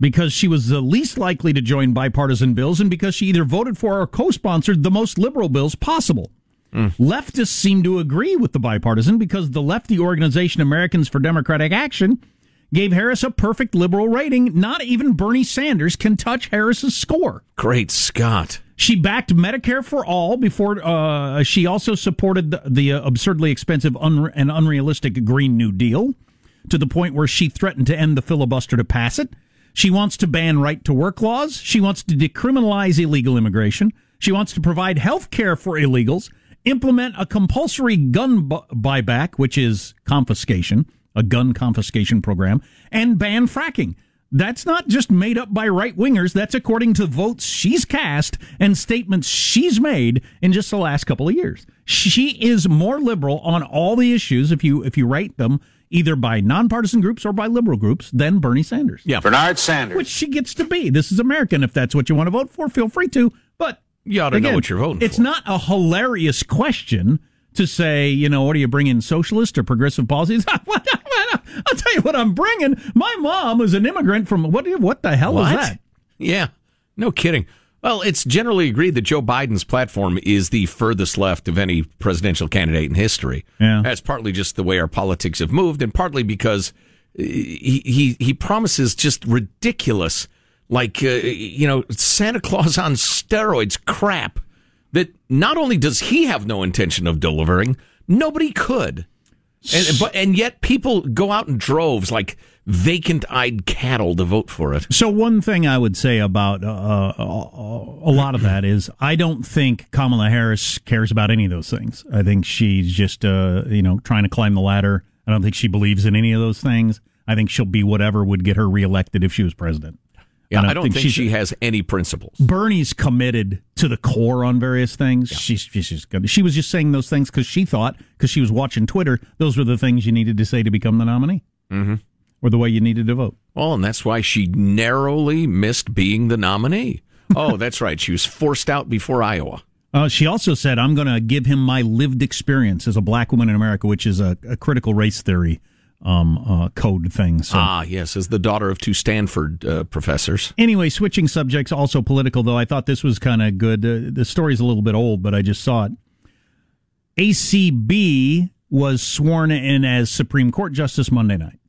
because 0.00 0.32
she 0.32 0.48
was 0.48 0.68
the 0.68 0.80
least 0.80 1.18
likely 1.18 1.52
to 1.52 1.60
join 1.60 1.92
bipartisan 1.92 2.54
bills, 2.54 2.80
and 2.80 2.88
because 2.88 3.14
she 3.14 3.26
either 3.26 3.44
voted 3.44 3.76
for 3.76 4.00
or 4.00 4.06
co-sponsored 4.06 4.82
the 4.82 4.90
most 4.90 5.18
liberal 5.18 5.50
bills 5.50 5.74
possible. 5.74 6.30
Leftists 6.72 7.48
seem 7.48 7.82
to 7.82 7.98
agree 7.98 8.34
with 8.36 8.52
the 8.52 8.58
bipartisan 8.58 9.18
because 9.18 9.50
the 9.50 9.60
lefty 9.60 9.98
organization 9.98 10.62
Americans 10.62 11.08
for 11.08 11.18
Democratic 11.18 11.70
Action 11.72 12.24
gave 12.72 12.92
Harris 12.92 13.22
a 13.22 13.30
perfect 13.30 13.74
liberal 13.74 14.08
rating. 14.08 14.58
Not 14.58 14.82
even 14.82 15.12
Bernie 15.12 15.44
Sanders 15.44 15.96
can 15.96 16.16
touch 16.16 16.46
Harris's 16.46 16.96
score. 16.96 17.42
Great 17.56 17.90
Scott. 17.90 18.60
She 18.76 18.96
backed 18.96 19.34
Medicare 19.34 19.84
for 19.84 20.06
all 20.06 20.36
before 20.36 20.82
uh, 20.82 21.42
she 21.42 21.66
also 21.66 21.94
supported 21.94 22.52
the, 22.52 22.62
the 22.64 22.92
uh, 22.92 23.02
absurdly 23.02 23.50
expensive 23.50 23.96
un- 23.98 24.32
and 24.34 24.50
unrealistic 24.50 25.24
Green 25.24 25.56
New 25.58 25.72
Deal 25.72 26.14
to 26.68 26.78
the 26.78 26.86
point 26.86 27.14
where 27.14 27.26
she 27.26 27.48
threatened 27.48 27.86
to 27.88 27.98
end 27.98 28.16
the 28.16 28.22
filibuster 28.22 28.76
to 28.76 28.84
pass 28.84 29.18
it. 29.18 29.30
She 29.72 29.90
wants 29.90 30.16
to 30.18 30.26
ban 30.26 30.58
right 30.60 30.84
to 30.84 30.92
work 30.92 31.22
laws. 31.22 31.56
She 31.56 31.80
wants 31.80 32.02
to 32.04 32.14
decriminalize 32.14 32.98
illegal 32.98 33.36
immigration. 33.36 33.92
She 34.18 34.32
wants 34.32 34.52
to 34.52 34.60
provide 34.60 34.98
health 34.98 35.30
care 35.30 35.56
for 35.56 35.78
illegals, 35.78 36.30
implement 36.64 37.14
a 37.18 37.24
compulsory 37.24 37.96
gun 37.96 38.48
bu- 38.48 38.66
buyback, 38.74 39.36
which 39.36 39.56
is 39.56 39.94
confiscation, 40.04 40.86
a 41.14 41.22
gun 41.22 41.52
confiscation 41.54 42.20
program, 42.20 42.62
and 42.92 43.18
ban 43.18 43.46
fracking. 43.46 43.94
That's 44.32 44.64
not 44.64 44.86
just 44.86 45.10
made 45.10 45.36
up 45.38 45.52
by 45.52 45.66
right 45.66 45.96
wingers. 45.96 46.32
That's 46.32 46.54
according 46.54 46.94
to 46.94 47.06
votes 47.06 47.44
she's 47.44 47.84
cast 47.84 48.38
and 48.60 48.78
statements 48.78 49.26
she's 49.26 49.80
made 49.80 50.22
in 50.40 50.52
just 50.52 50.70
the 50.70 50.78
last 50.78 51.04
couple 51.04 51.28
of 51.28 51.34
years. 51.34 51.66
She 51.84 52.30
is 52.40 52.68
more 52.68 53.00
liberal 53.00 53.40
on 53.40 53.64
all 53.64 53.96
the 53.96 54.12
issues, 54.12 54.52
if 54.52 54.62
you 54.62 54.84
if 54.84 54.96
you 54.96 55.06
rate 55.06 55.36
them 55.36 55.60
either 55.90 56.14
by 56.16 56.40
nonpartisan 56.40 57.00
groups 57.00 57.26
or 57.26 57.32
by 57.32 57.46
liberal 57.46 57.76
groups, 57.76 58.10
than 58.12 58.38
Bernie 58.38 58.62
Sanders. 58.62 59.02
Yeah, 59.04 59.20
Bernard 59.20 59.58
Sanders. 59.58 59.96
Which 59.96 60.06
she 60.06 60.28
gets 60.28 60.54
to 60.54 60.64
be. 60.64 60.88
This 60.90 61.10
is 61.12 61.18
American. 61.18 61.62
If 61.64 61.72
that's 61.72 61.94
what 61.94 62.08
you 62.08 62.14
want 62.14 62.28
to 62.28 62.30
vote 62.30 62.50
for, 62.50 62.68
feel 62.68 62.88
free 62.88 63.08
to. 63.08 63.32
But 63.58 63.82
you 64.04 64.22
ought 64.22 64.30
to 64.30 64.40
know 64.40 64.54
what 64.54 64.68
you're 64.70 64.78
voting 64.78 65.02
It's 65.02 65.16
for. 65.16 65.22
not 65.22 65.42
a 65.46 65.58
hilarious 65.58 66.42
question 66.42 67.20
to 67.54 67.66
say, 67.66 68.08
you 68.08 68.28
know, 68.28 68.44
what 68.44 68.52
do 68.54 68.60
you 68.60 68.68
bring 68.68 68.86
in, 68.86 69.00
socialist 69.00 69.58
or 69.58 69.64
progressive 69.64 70.06
policies? 70.08 70.44
I'll 70.48 71.76
tell 71.76 71.94
you 71.94 72.00
what 72.02 72.14
I'm 72.16 72.32
bringing. 72.34 72.80
My 72.94 73.14
mom 73.18 73.60
is 73.60 73.74
an 73.74 73.84
immigrant 73.86 74.28
from 74.28 74.44
what? 74.50 74.66
What 74.80 75.02
the 75.02 75.16
hell 75.16 75.34
What? 75.34 75.50
is 75.60 75.68
that? 75.70 75.78
Yeah, 76.18 76.48
no 76.96 77.10
kidding. 77.10 77.46
Well, 77.82 78.02
it's 78.02 78.24
generally 78.24 78.68
agreed 78.68 78.94
that 78.96 79.02
Joe 79.02 79.22
Biden's 79.22 79.64
platform 79.64 80.18
is 80.22 80.50
the 80.50 80.66
furthest 80.66 81.16
left 81.16 81.48
of 81.48 81.56
any 81.56 81.82
presidential 81.82 82.46
candidate 82.46 82.90
in 82.90 82.94
history. 82.94 83.44
Yeah. 83.58 83.80
That's 83.82 84.02
partly 84.02 84.32
just 84.32 84.56
the 84.56 84.62
way 84.62 84.78
our 84.78 84.88
politics 84.88 85.38
have 85.38 85.50
moved, 85.50 85.82
and 85.82 85.92
partly 85.92 86.22
because 86.22 86.74
uh, 87.18 87.22
he 87.22 87.82
he, 87.84 88.16
he 88.18 88.34
promises 88.34 88.94
just 88.94 89.24
ridiculous, 89.24 90.28
like 90.68 91.02
uh, 91.02 91.08
you 91.08 91.66
know, 91.66 91.84
Santa 91.90 92.40
Claus 92.40 92.76
on 92.76 92.92
steroids 92.94 93.82
crap 93.86 94.40
that 94.92 95.14
not 95.28 95.56
only 95.56 95.78
does 95.78 96.00
he 96.00 96.24
have 96.24 96.46
no 96.46 96.62
intention 96.62 97.06
of 97.06 97.20
delivering, 97.20 97.76
nobody 98.06 98.52
could. 98.52 99.06
And, 99.74 99.86
but 99.98 100.14
and 100.14 100.36
yet 100.36 100.62
people 100.62 101.02
go 101.02 101.32
out 101.32 101.46
in 101.48 101.58
droves 101.58 102.10
like 102.10 102.36
vacant-eyed 102.66 103.66
cattle 103.66 104.14
to 104.16 104.24
vote 104.24 104.50
for 104.50 104.74
it. 104.74 104.86
So 104.90 105.08
one 105.08 105.40
thing 105.40 105.66
I 105.66 105.78
would 105.78 105.96
say 105.96 106.18
about 106.18 106.62
uh, 106.64 107.12
uh, 107.18 107.22
a 107.22 108.12
lot 108.12 108.34
of 108.34 108.42
that 108.42 108.64
is 108.64 108.90
I 109.00 109.16
don't 109.16 109.42
think 109.44 109.90
Kamala 109.90 110.30
Harris 110.30 110.78
cares 110.78 111.10
about 111.10 111.30
any 111.30 111.44
of 111.44 111.50
those 111.50 111.70
things. 111.70 112.04
I 112.12 112.22
think 112.22 112.44
she's 112.44 112.92
just 112.92 113.24
uh, 113.24 113.64
you 113.66 113.82
know 113.82 113.98
trying 114.00 114.22
to 114.24 114.28
climb 114.28 114.54
the 114.54 114.60
ladder. 114.60 115.04
I 115.26 115.30
don't 115.32 115.42
think 115.42 115.54
she 115.54 115.68
believes 115.68 116.04
in 116.06 116.16
any 116.16 116.32
of 116.32 116.40
those 116.40 116.60
things. 116.60 117.00
I 117.28 117.34
think 117.34 117.50
she'll 117.50 117.64
be 117.64 117.84
whatever 117.84 118.24
would 118.24 118.44
get 118.44 118.56
her 118.56 118.68
reelected 118.68 119.22
if 119.22 119.32
she 119.32 119.42
was 119.42 119.54
president. 119.54 119.98
Yeah, 120.50 120.62
I 120.62 120.74
don't, 120.74 120.82
think, 120.82 120.96
she's- 120.96 121.12
she 121.12 121.28
has 121.28 121.54
any 121.62 121.80
principles. 121.80 122.36
Bernie's 122.40 122.92
committed 122.92 123.62
to 123.76 123.86
the 123.86 123.96
core 123.96 124.44
on 124.44 124.58
various 124.58 124.96
things. 124.96 125.28
She's, 125.28 125.60
she's 125.60 125.88
just 125.90 126.08
good. 126.10 126.28
She 126.28 126.42
was 126.42 126.56
just 126.56 126.70
saying 126.72 126.90
those 126.90 127.08
things 127.08 127.30
because 127.30 127.46
she 127.46 127.64
thought, 127.64 127.94
because 128.18 128.30
she 128.30 128.40
was 128.40 128.50
watching 128.50 128.84
Twitter, 128.84 129.20
those 129.38 129.56
were 129.56 129.62
the 129.62 129.78
things 129.78 130.06
you 130.06 130.10
needed 130.10 130.36
to 130.38 130.44
say 130.44 130.64
to 130.64 130.70
become 130.70 130.98
the 130.98 131.04
nominee, 131.04 131.44
Mm-hmm. 131.70 131.94
Or 132.42 132.50
the 132.50 132.58
way 132.58 132.68
you 132.68 132.80
needed 132.80 133.06
to 133.06 133.14
vote. 133.14 133.36
Well, 133.54 133.74
and 133.74 133.84
that's 133.84 134.04
why 134.04 134.20
she 134.20 134.46
narrowly 134.46 135.46
missed 135.46 135.94
being 135.94 136.28
the 136.28 136.36
nominee. 136.36 137.02
Oh, 137.36 137.56
that's 137.56 137.80
right. 137.80 138.00
She 138.00 138.10
was 138.10 138.26
forced 138.26 138.68
out 138.68 138.88
before 138.88 139.22
Iowa. 139.22 139.62
Uh, 139.94 140.08
she 140.08 140.26
also 140.26 140.54
said, 140.54 140.80
"I'm 140.80 140.96
going 140.96 141.06
to 141.06 141.20
give 141.20 141.46
him 141.46 141.64
my 141.64 141.80
lived 141.80 142.22
experience 142.22 142.88
as 142.88 142.96
a 142.96 143.00
black 143.00 143.30
woman 143.30 143.48
in 143.48 143.54
America, 143.54 143.86
which 143.86 144.04
is 144.04 144.18
a, 144.18 144.36
a 144.48 144.56
critical 144.56 144.94
race 144.94 145.22
theory 145.22 145.60
um, 146.04 146.38
uh, 146.38 146.70
code 146.70 147.12
thing." 147.12 147.44
So. 147.44 147.56
Ah, 147.56 147.82
yes, 147.82 148.16
as 148.16 148.30
the 148.30 148.40
daughter 148.40 148.68
of 148.68 148.78
two 148.80 148.94
Stanford 148.94 149.64
uh, 149.64 149.84
professors. 149.84 150.52
Anyway, 150.58 150.88
switching 150.88 151.28
subjects, 151.28 151.70
also 151.70 152.02
political, 152.02 152.42
though 152.42 152.58
I 152.58 152.64
thought 152.64 152.86
this 152.86 153.04
was 153.04 153.20
kind 153.20 153.42
of 153.42 153.58
good. 153.58 153.84
Uh, 153.84 154.10
the 154.10 154.24
story's 154.24 154.58
a 154.58 154.64
little 154.64 154.82
bit 154.82 154.96
old, 154.96 155.22
but 155.22 155.32
I 155.32 155.40
just 155.40 155.62
saw 155.62 155.84
it. 155.84 155.92
ACB 157.16 158.50
was 158.70 159.04
sworn 159.04 159.52
in 159.52 159.84
as 159.84 160.10
Supreme 160.10 160.50
Court 160.50 160.72
Justice 160.72 161.12
Monday 161.12 161.36
night. 161.36 161.59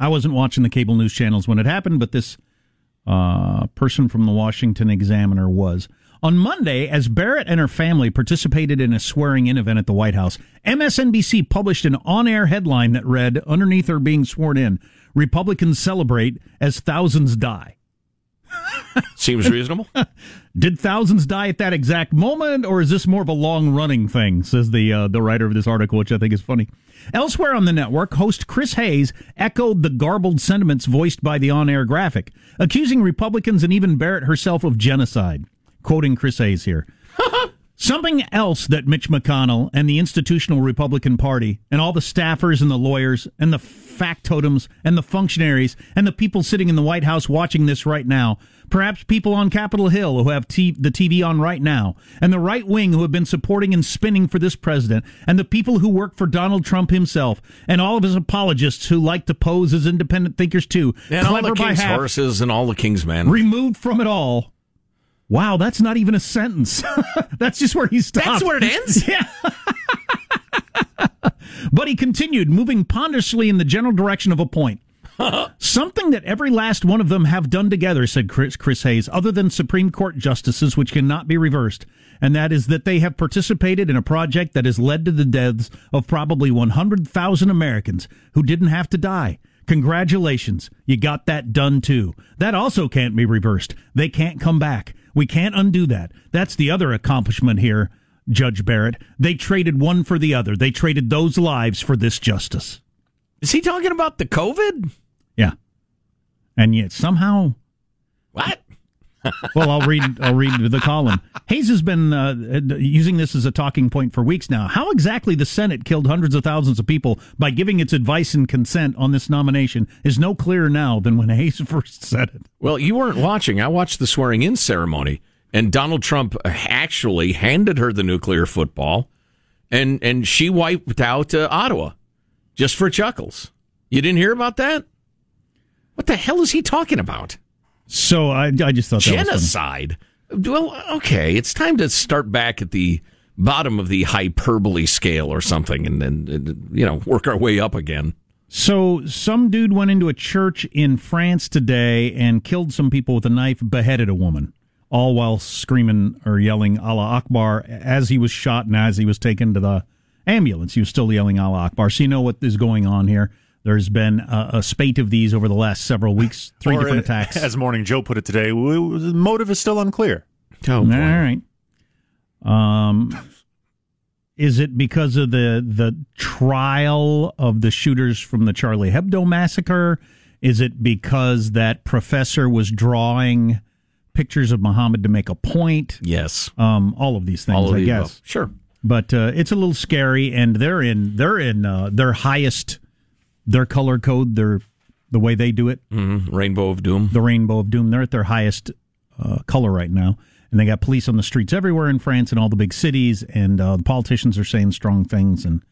I 0.00 0.08
wasn't 0.08 0.34
watching 0.34 0.62
the 0.62 0.70
cable 0.70 0.96
news 0.96 1.12
channels 1.12 1.46
when 1.46 1.58
it 1.58 1.66
happened, 1.66 2.00
but 2.00 2.10
this 2.10 2.38
uh, 3.06 3.66
person 3.74 4.08
from 4.08 4.24
the 4.24 4.32
Washington 4.32 4.88
Examiner 4.88 5.48
was. 5.48 5.88
On 6.22 6.36
Monday, 6.36 6.88
as 6.88 7.08
Barrett 7.08 7.48
and 7.48 7.60
her 7.60 7.68
family 7.68 8.10
participated 8.10 8.80
in 8.80 8.92
a 8.92 9.00
swearing 9.00 9.46
in 9.46 9.56
event 9.56 9.78
at 9.78 9.86
the 9.86 9.92
White 9.92 10.14
House, 10.14 10.38
MSNBC 10.66 11.48
published 11.48 11.84
an 11.84 11.96
on 12.04 12.26
air 12.26 12.46
headline 12.46 12.92
that 12.92 13.06
read, 13.06 13.38
underneath 13.46 13.88
her 13.88 13.98
being 13.98 14.24
sworn 14.24 14.56
in, 14.56 14.80
Republicans 15.14 15.78
celebrate 15.78 16.38
as 16.60 16.80
thousands 16.80 17.36
die. 17.36 17.76
Seems 19.16 19.48
reasonable. 19.48 19.86
Did 20.58 20.78
thousands 20.78 21.26
die 21.26 21.48
at 21.48 21.58
that 21.58 21.72
exact 21.72 22.12
moment, 22.12 22.66
or 22.66 22.80
is 22.80 22.90
this 22.90 23.06
more 23.06 23.22
of 23.22 23.28
a 23.28 23.32
long 23.32 23.70
running 23.70 24.08
thing? 24.08 24.42
Says 24.42 24.70
the 24.70 24.92
uh, 24.92 25.08
the 25.08 25.22
writer 25.22 25.46
of 25.46 25.54
this 25.54 25.66
article, 25.66 25.98
which 25.98 26.10
I 26.10 26.18
think 26.18 26.32
is 26.32 26.40
funny. 26.40 26.68
Elsewhere 27.14 27.54
on 27.54 27.64
the 27.64 27.72
network, 27.72 28.14
host 28.14 28.46
Chris 28.46 28.74
Hayes 28.74 29.12
echoed 29.36 29.82
the 29.82 29.90
garbled 29.90 30.40
sentiments 30.40 30.86
voiced 30.86 31.22
by 31.22 31.38
the 31.38 31.50
on 31.50 31.70
air 31.70 31.84
graphic, 31.84 32.32
accusing 32.58 33.02
Republicans 33.02 33.62
and 33.62 33.72
even 33.72 33.96
Barrett 33.96 34.24
herself 34.24 34.64
of 34.64 34.76
genocide. 34.76 35.44
Quoting 35.82 36.16
Chris 36.16 36.38
Hayes 36.38 36.64
here. 36.64 36.86
Something 37.76 38.24
else 38.30 38.66
that 38.66 38.86
Mitch 38.86 39.08
McConnell 39.08 39.70
and 39.72 39.88
the 39.88 39.98
institutional 39.98 40.60
Republican 40.60 41.16
Party 41.16 41.60
and 41.70 41.80
all 41.80 41.94
the 41.94 42.00
staffers 42.00 42.60
and 42.60 42.70
the 42.70 42.76
lawyers 42.76 43.26
and 43.38 43.54
the 43.54 43.58
factotums 43.58 44.68
and 44.84 44.98
the 44.98 45.02
functionaries 45.02 45.76
and 45.96 46.06
the 46.06 46.12
people 46.12 46.42
sitting 46.42 46.68
in 46.68 46.76
the 46.76 46.82
White 46.82 47.04
House 47.04 47.26
watching 47.26 47.64
this 47.64 47.86
right 47.86 48.06
now, 48.06 48.36
perhaps 48.70 49.02
people 49.04 49.34
on 49.34 49.50
Capitol 49.50 49.88
Hill 49.88 50.22
who 50.22 50.30
have 50.30 50.46
t- 50.48 50.74
the 50.78 50.90
TV 50.90 51.26
on 51.26 51.40
right 51.40 51.60
now, 51.60 51.96
and 52.20 52.32
the 52.32 52.38
right 52.38 52.66
wing 52.66 52.92
who 52.92 53.02
have 53.02 53.12
been 53.12 53.26
supporting 53.26 53.74
and 53.74 53.84
spinning 53.84 54.28
for 54.28 54.38
this 54.38 54.56
president, 54.56 55.04
and 55.26 55.38
the 55.38 55.44
people 55.44 55.80
who 55.80 55.88
work 55.88 56.16
for 56.16 56.26
Donald 56.26 56.64
Trump 56.64 56.90
himself, 56.90 57.42
and 57.68 57.80
all 57.80 57.96
of 57.96 58.02
his 58.02 58.14
apologists 58.14 58.88
who 58.88 58.98
like 58.98 59.26
to 59.26 59.34
pose 59.34 59.74
as 59.74 59.86
independent 59.86 60.36
thinkers 60.38 60.66
too, 60.66 60.94
And 61.10 61.26
all 61.26 61.42
the 61.42 61.52
king's 61.52 61.80
half, 61.80 61.96
horses 61.98 62.40
and 62.40 62.50
all 62.50 62.66
the 62.66 62.74
king's 62.74 63.04
men. 63.04 63.28
removed 63.28 63.76
from 63.76 64.00
it 64.00 64.06
all. 64.06 64.52
Wow, 65.28 65.56
that's 65.56 65.80
not 65.80 65.96
even 65.96 66.14
a 66.14 66.20
sentence. 66.20 66.82
that's 67.38 67.58
just 67.58 67.74
where 67.76 67.86
he 67.86 68.00
stopped. 68.00 68.26
That's 68.26 68.44
where 68.44 68.56
it 68.56 68.64
ends? 68.64 69.06
Yeah. 69.08 69.26
but 71.72 71.88
he 71.88 71.94
continued, 71.96 72.48
moving 72.50 72.84
ponderously 72.84 73.48
in 73.48 73.58
the 73.58 73.64
general 73.64 73.92
direction 73.92 74.32
of 74.32 74.40
a 74.40 74.46
point. 74.46 74.80
Something 75.58 76.10
that 76.10 76.24
every 76.24 76.50
last 76.50 76.84
one 76.84 77.00
of 77.00 77.08
them 77.08 77.26
have 77.26 77.50
done 77.50 77.70
together, 77.70 78.06
said 78.06 78.28
Chris, 78.28 78.56
Chris 78.56 78.82
Hayes, 78.84 79.08
other 79.12 79.30
than 79.30 79.50
Supreme 79.50 79.90
Court 79.90 80.16
justices, 80.16 80.76
which 80.76 80.92
cannot 80.92 81.28
be 81.28 81.36
reversed, 81.36 81.86
and 82.20 82.34
that 82.34 82.52
is 82.52 82.66
that 82.68 82.84
they 82.84 83.00
have 83.00 83.16
participated 83.16 83.90
in 83.90 83.96
a 83.96 84.02
project 84.02 84.54
that 84.54 84.64
has 84.64 84.78
led 84.78 85.04
to 85.04 85.12
the 85.12 85.24
deaths 85.24 85.70
of 85.92 86.06
probably 86.06 86.50
100,000 86.50 87.50
Americans 87.50 88.08
who 88.32 88.42
didn't 88.42 88.68
have 88.68 88.88
to 88.90 88.98
die. 88.98 89.38
Congratulations, 89.66 90.70
you 90.86 90.96
got 90.96 91.26
that 91.26 91.52
done 91.52 91.80
too. 91.80 92.14
That 92.38 92.54
also 92.54 92.88
can't 92.88 93.14
be 93.14 93.24
reversed. 93.24 93.74
They 93.94 94.08
can't 94.08 94.40
come 94.40 94.58
back. 94.58 94.94
We 95.14 95.26
can't 95.26 95.54
undo 95.54 95.86
that. 95.86 96.12
That's 96.32 96.56
the 96.56 96.70
other 96.70 96.92
accomplishment 96.92 97.60
here, 97.60 97.90
Judge 98.28 98.64
Barrett. 98.64 98.96
They 99.18 99.34
traded 99.34 99.80
one 99.80 100.02
for 100.02 100.18
the 100.18 100.34
other. 100.34 100.56
They 100.56 100.70
traded 100.70 101.10
those 101.10 101.38
lives 101.38 101.80
for 101.80 101.96
this 101.96 102.18
justice. 102.18 102.80
Is 103.40 103.52
he 103.52 103.60
talking 103.60 103.92
about 103.92 104.18
the 104.18 104.26
COVID? 104.26 104.90
And 106.56 106.74
yet 106.74 106.92
somehow 106.92 107.54
What? 108.32 108.62
well, 109.54 109.70
I'll 109.70 109.86
read. 109.86 110.18
I'll 110.20 110.34
read 110.34 110.70
the 110.70 110.80
column. 110.80 111.20
Hayes 111.46 111.68
has 111.68 111.82
been 111.82 112.12
uh, 112.12 112.34
using 112.78 113.16
this 113.18 113.34
as 113.34 113.44
a 113.44 113.50
talking 113.50 113.90
point 113.90 114.14
for 114.14 114.22
weeks 114.22 114.48
now. 114.48 114.66
How 114.68 114.90
exactly 114.90 115.34
the 115.34 115.44
Senate 115.44 115.84
killed 115.84 116.06
hundreds 116.06 116.34
of 116.34 116.42
thousands 116.42 116.78
of 116.78 116.86
people 116.86 117.18
by 117.38 117.50
giving 117.50 117.80
its 117.80 117.92
advice 117.92 118.32
and 118.34 118.48
consent 118.48 118.96
on 118.96 119.12
this 119.12 119.28
nomination 119.28 119.88
is 120.04 120.18
no 120.18 120.34
clearer 120.34 120.70
now 120.70 121.00
than 121.00 121.18
when 121.18 121.28
Hayes 121.28 121.60
first 121.66 122.02
said 122.04 122.30
it. 122.34 122.42
Well, 122.60 122.78
you 122.78 122.94
weren't 122.94 123.18
watching. 123.18 123.60
I 123.60 123.68
watched 123.68 123.98
the 123.98 124.06
swearing 124.06 124.42
in 124.42 124.56
ceremony, 124.56 125.20
and 125.52 125.70
Donald 125.70 126.02
Trump 126.02 126.34
actually 126.44 127.32
handed 127.32 127.76
her 127.78 127.92
the 127.92 128.02
nuclear 128.02 128.46
football, 128.46 129.10
and 129.70 130.02
and 130.02 130.26
she 130.26 130.48
wiped 130.48 131.00
out 131.00 131.34
uh, 131.34 131.46
Ottawa 131.50 131.92
just 132.54 132.74
for 132.74 132.88
chuckles. 132.88 133.50
You 133.90 134.00
didn't 134.00 134.18
hear 134.18 134.32
about 134.32 134.56
that? 134.56 134.86
What 136.00 136.06
the 136.06 136.16
hell 136.16 136.40
is 136.40 136.52
he 136.52 136.62
talking 136.62 136.98
about? 136.98 137.36
So 137.86 138.30
I, 138.30 138.46
I 138.46 138.72
just 138.72 138.88
thought 138.88 139.04
that 139.04 139.18
was. 139.18 139.26
genocide. 139.26 139.98
Well, 140.30 140.82
okay, 140.92 141.36
it's 141.36 141.52
time 141.52 141.76
to 141.76 141.90
start 141.90 142.32
back 142.32 142.62
at 142.62 142.70
the 142.70 143.02
bottom 143.36 143.78
of 143.78 143.88
the 143.88 144.04
hyperbole 144.04 144.86
scale 144.86 145.30
or 145.30 145.42
something, 145.42 145.86
and 145.86 146.00
then 146.00 146.26
uh, 146.48 146.74
you 146.74 146.86
know 146.86 147.02
work 147.04 147.26
our 147.26 147.36
way 147.36 147.60
up 147.60 147.74
again. 147.74 148.14
So 148.48 149.04
some 149.04 149.50
dude 149.50 149.74
went 149.74 149.90
into 149.90 150.08
a 150.08 150.14
church 150.14 150.64
in 150.72 150.96
France 150.96 151.50
today 151.50 152.14
and 152.14 152.42
killed 152.42 152.72
some 152.72 152.88
people 152.88 153.16
with 153.16 153.26
a 153.26 153.28
knife, 153.28 153.60
beheaded 153.62 154.08
a 154.08 154.14
woman, 154.14 154.54
all 154.88 155.14
while 155.14 155.38
screaming 155.38 156.18
or 156.24 156.38
yelling 156.38 156.78
Allah 156.78 157.02
Akbar 157.02 157.66
as 157.68 158.08
he 158.08 158.16
was 158.16 158.30
shot 158.30 158.64
and 158.64 158.74
as 158.74 158.96
he 158.96 159.04
was 159.04 159.18
taken 159.18 159.52
to 159.52 159.60
the 159.60 159.84
ambulance. 160.26 160.72
He 160.72 160.80
was 160.80 160.88
still 160.88 161.12
yelling 161.12 161.38
Allah 161.38 161.58
Akbar. 161.58 161.90
So 161.90 162.04
you 162.04 162.08
know 162.08 162.22
what 162.22 162.36
is 162.40 162.56
going 162.56 162.86
on 162.86 163.06
here. 163.06 163.30
There's 163.62 163.88
been 163.88 164.20
a, 164.20 164.50
a, 164.54 164.62
spate 164.62 164.98
of 164.98 165.10
these 165.10 165.34
over 165.34 165.46
the 165.46 165.54
last 165.54 165.84
several 165.84 166.14
weeks, 166.14 166.52
three 166.60 166.76
or 166.76 166.80
different 166.80 167.04
attacks. 167.04 167.36
As 167.36 167.56
Morning 167.56 167.84
Joe 167.84 168.02
put 168.02 168.16
it 168.16 168.24
today, 168.24 168.48
the 168.48 169.12
motive 169.14 169.50
is 169.50 169.60
still 169.60 169.78
unclear. 169.78 170.24
Oh, 170.68 170.84
boy. 170.84 170.94
All 170.94 170.98
right. 170.98 171.40
Um, 172.42 173.18
is 174.36 174.58
it 174.58 174.78
because 174.78 175.16
of 175.16 175.30
the 175.30 175.62
the 175.66 175.94
trial 176.16 177.34
of 177.38 177.60
the 177.60 177.70
shooters 177.70 178.18
from 178.18 178.46
the 178.46 178.54
Charlie 178.54 178.90
Hebdo 178.90 179.26
massacre? 179.26 180.00
Is 180.40 180.62
it 180.62 180.82
because 180.82 181.50
that 181.50 181.84
professor 181.84 182.48
was 182.48 182.70
drawing 182.70 183.60
pictures 184.14 184.52
of 184.52 184.62
Muhammad 184.62 185.02
to 185.02 185.10
make 185.10 185.28
a 185.28 185.34
point? 185.34 185.98
Yes. 186.02 186.50
Um, 186.56 186.94
all 186.96 187.16
of 187.16 187.26
these 187.26 187.44
things, 187.44 187.68
of 187.68 187.74
I 187.74 187.82
guess. 187.82 187.98
Above. 187.98 188.20
Sure. 188.24 188.50
But 188.82 189.12
uh, 189.12 189.32
it's 189.34 189.52
a 189.52 189.54
little 189.54 189.74
scary, 189.74 190.32
and 190.32 190.56
they're 190.56 190.80
in 190.80 191.16
they're 191.16 191.38
in 191.38 191.66
uh, 191.66 191.90
their 191.92 192.14
highest 192.14 192.78
their 193.50 193.66
color 193.66 193.98
code, 193.98 194.36
their 194.36 194.60
the 195.10 195.18
way 195.18 195.34
they 195.34 195.50
do 195.50 195.68
it. 195.68 195.80
Mm-hmm. 195.90 196.34
Rainbow 196.34 196.70
of 196.70 196.82
Doom. 196.82 197.10
The 197.12 197.20
Rainbow 197.20 197.58
of 197.58 197.70
Doom. 197.70 197.90
They're 197.90 198.02
at 198.02 198.12
their 198.12 198.24
highest 198.24 198.70
uh, 199.18 199.38
color 199.46 199.72
right 199.72 199.90
now, 199.90 200.16
and 200.50 200.60
they 200.60 200.64
got 200.64 200.80
police 200.80 201.08
on 201.08 201.16
the 201.16 201.22
streets 201.22 201.52
everywhere 201.52 201.88
in 201.88 201.98
France 201.98 202.30
and 202.30 202.38
all 202.38 202.48
the 202.48 202.56
big 202.56 202.72
cities, 202.72 203.22
and 203.24 203.60
uh, 203.60 203.76
the 203.76 203.82
politicians 203.82 204.38
are 204.38 204.44
saying 204.44 204.72
strong 204.72 205.04
things, 205.04 205.44
and 205.44 205.62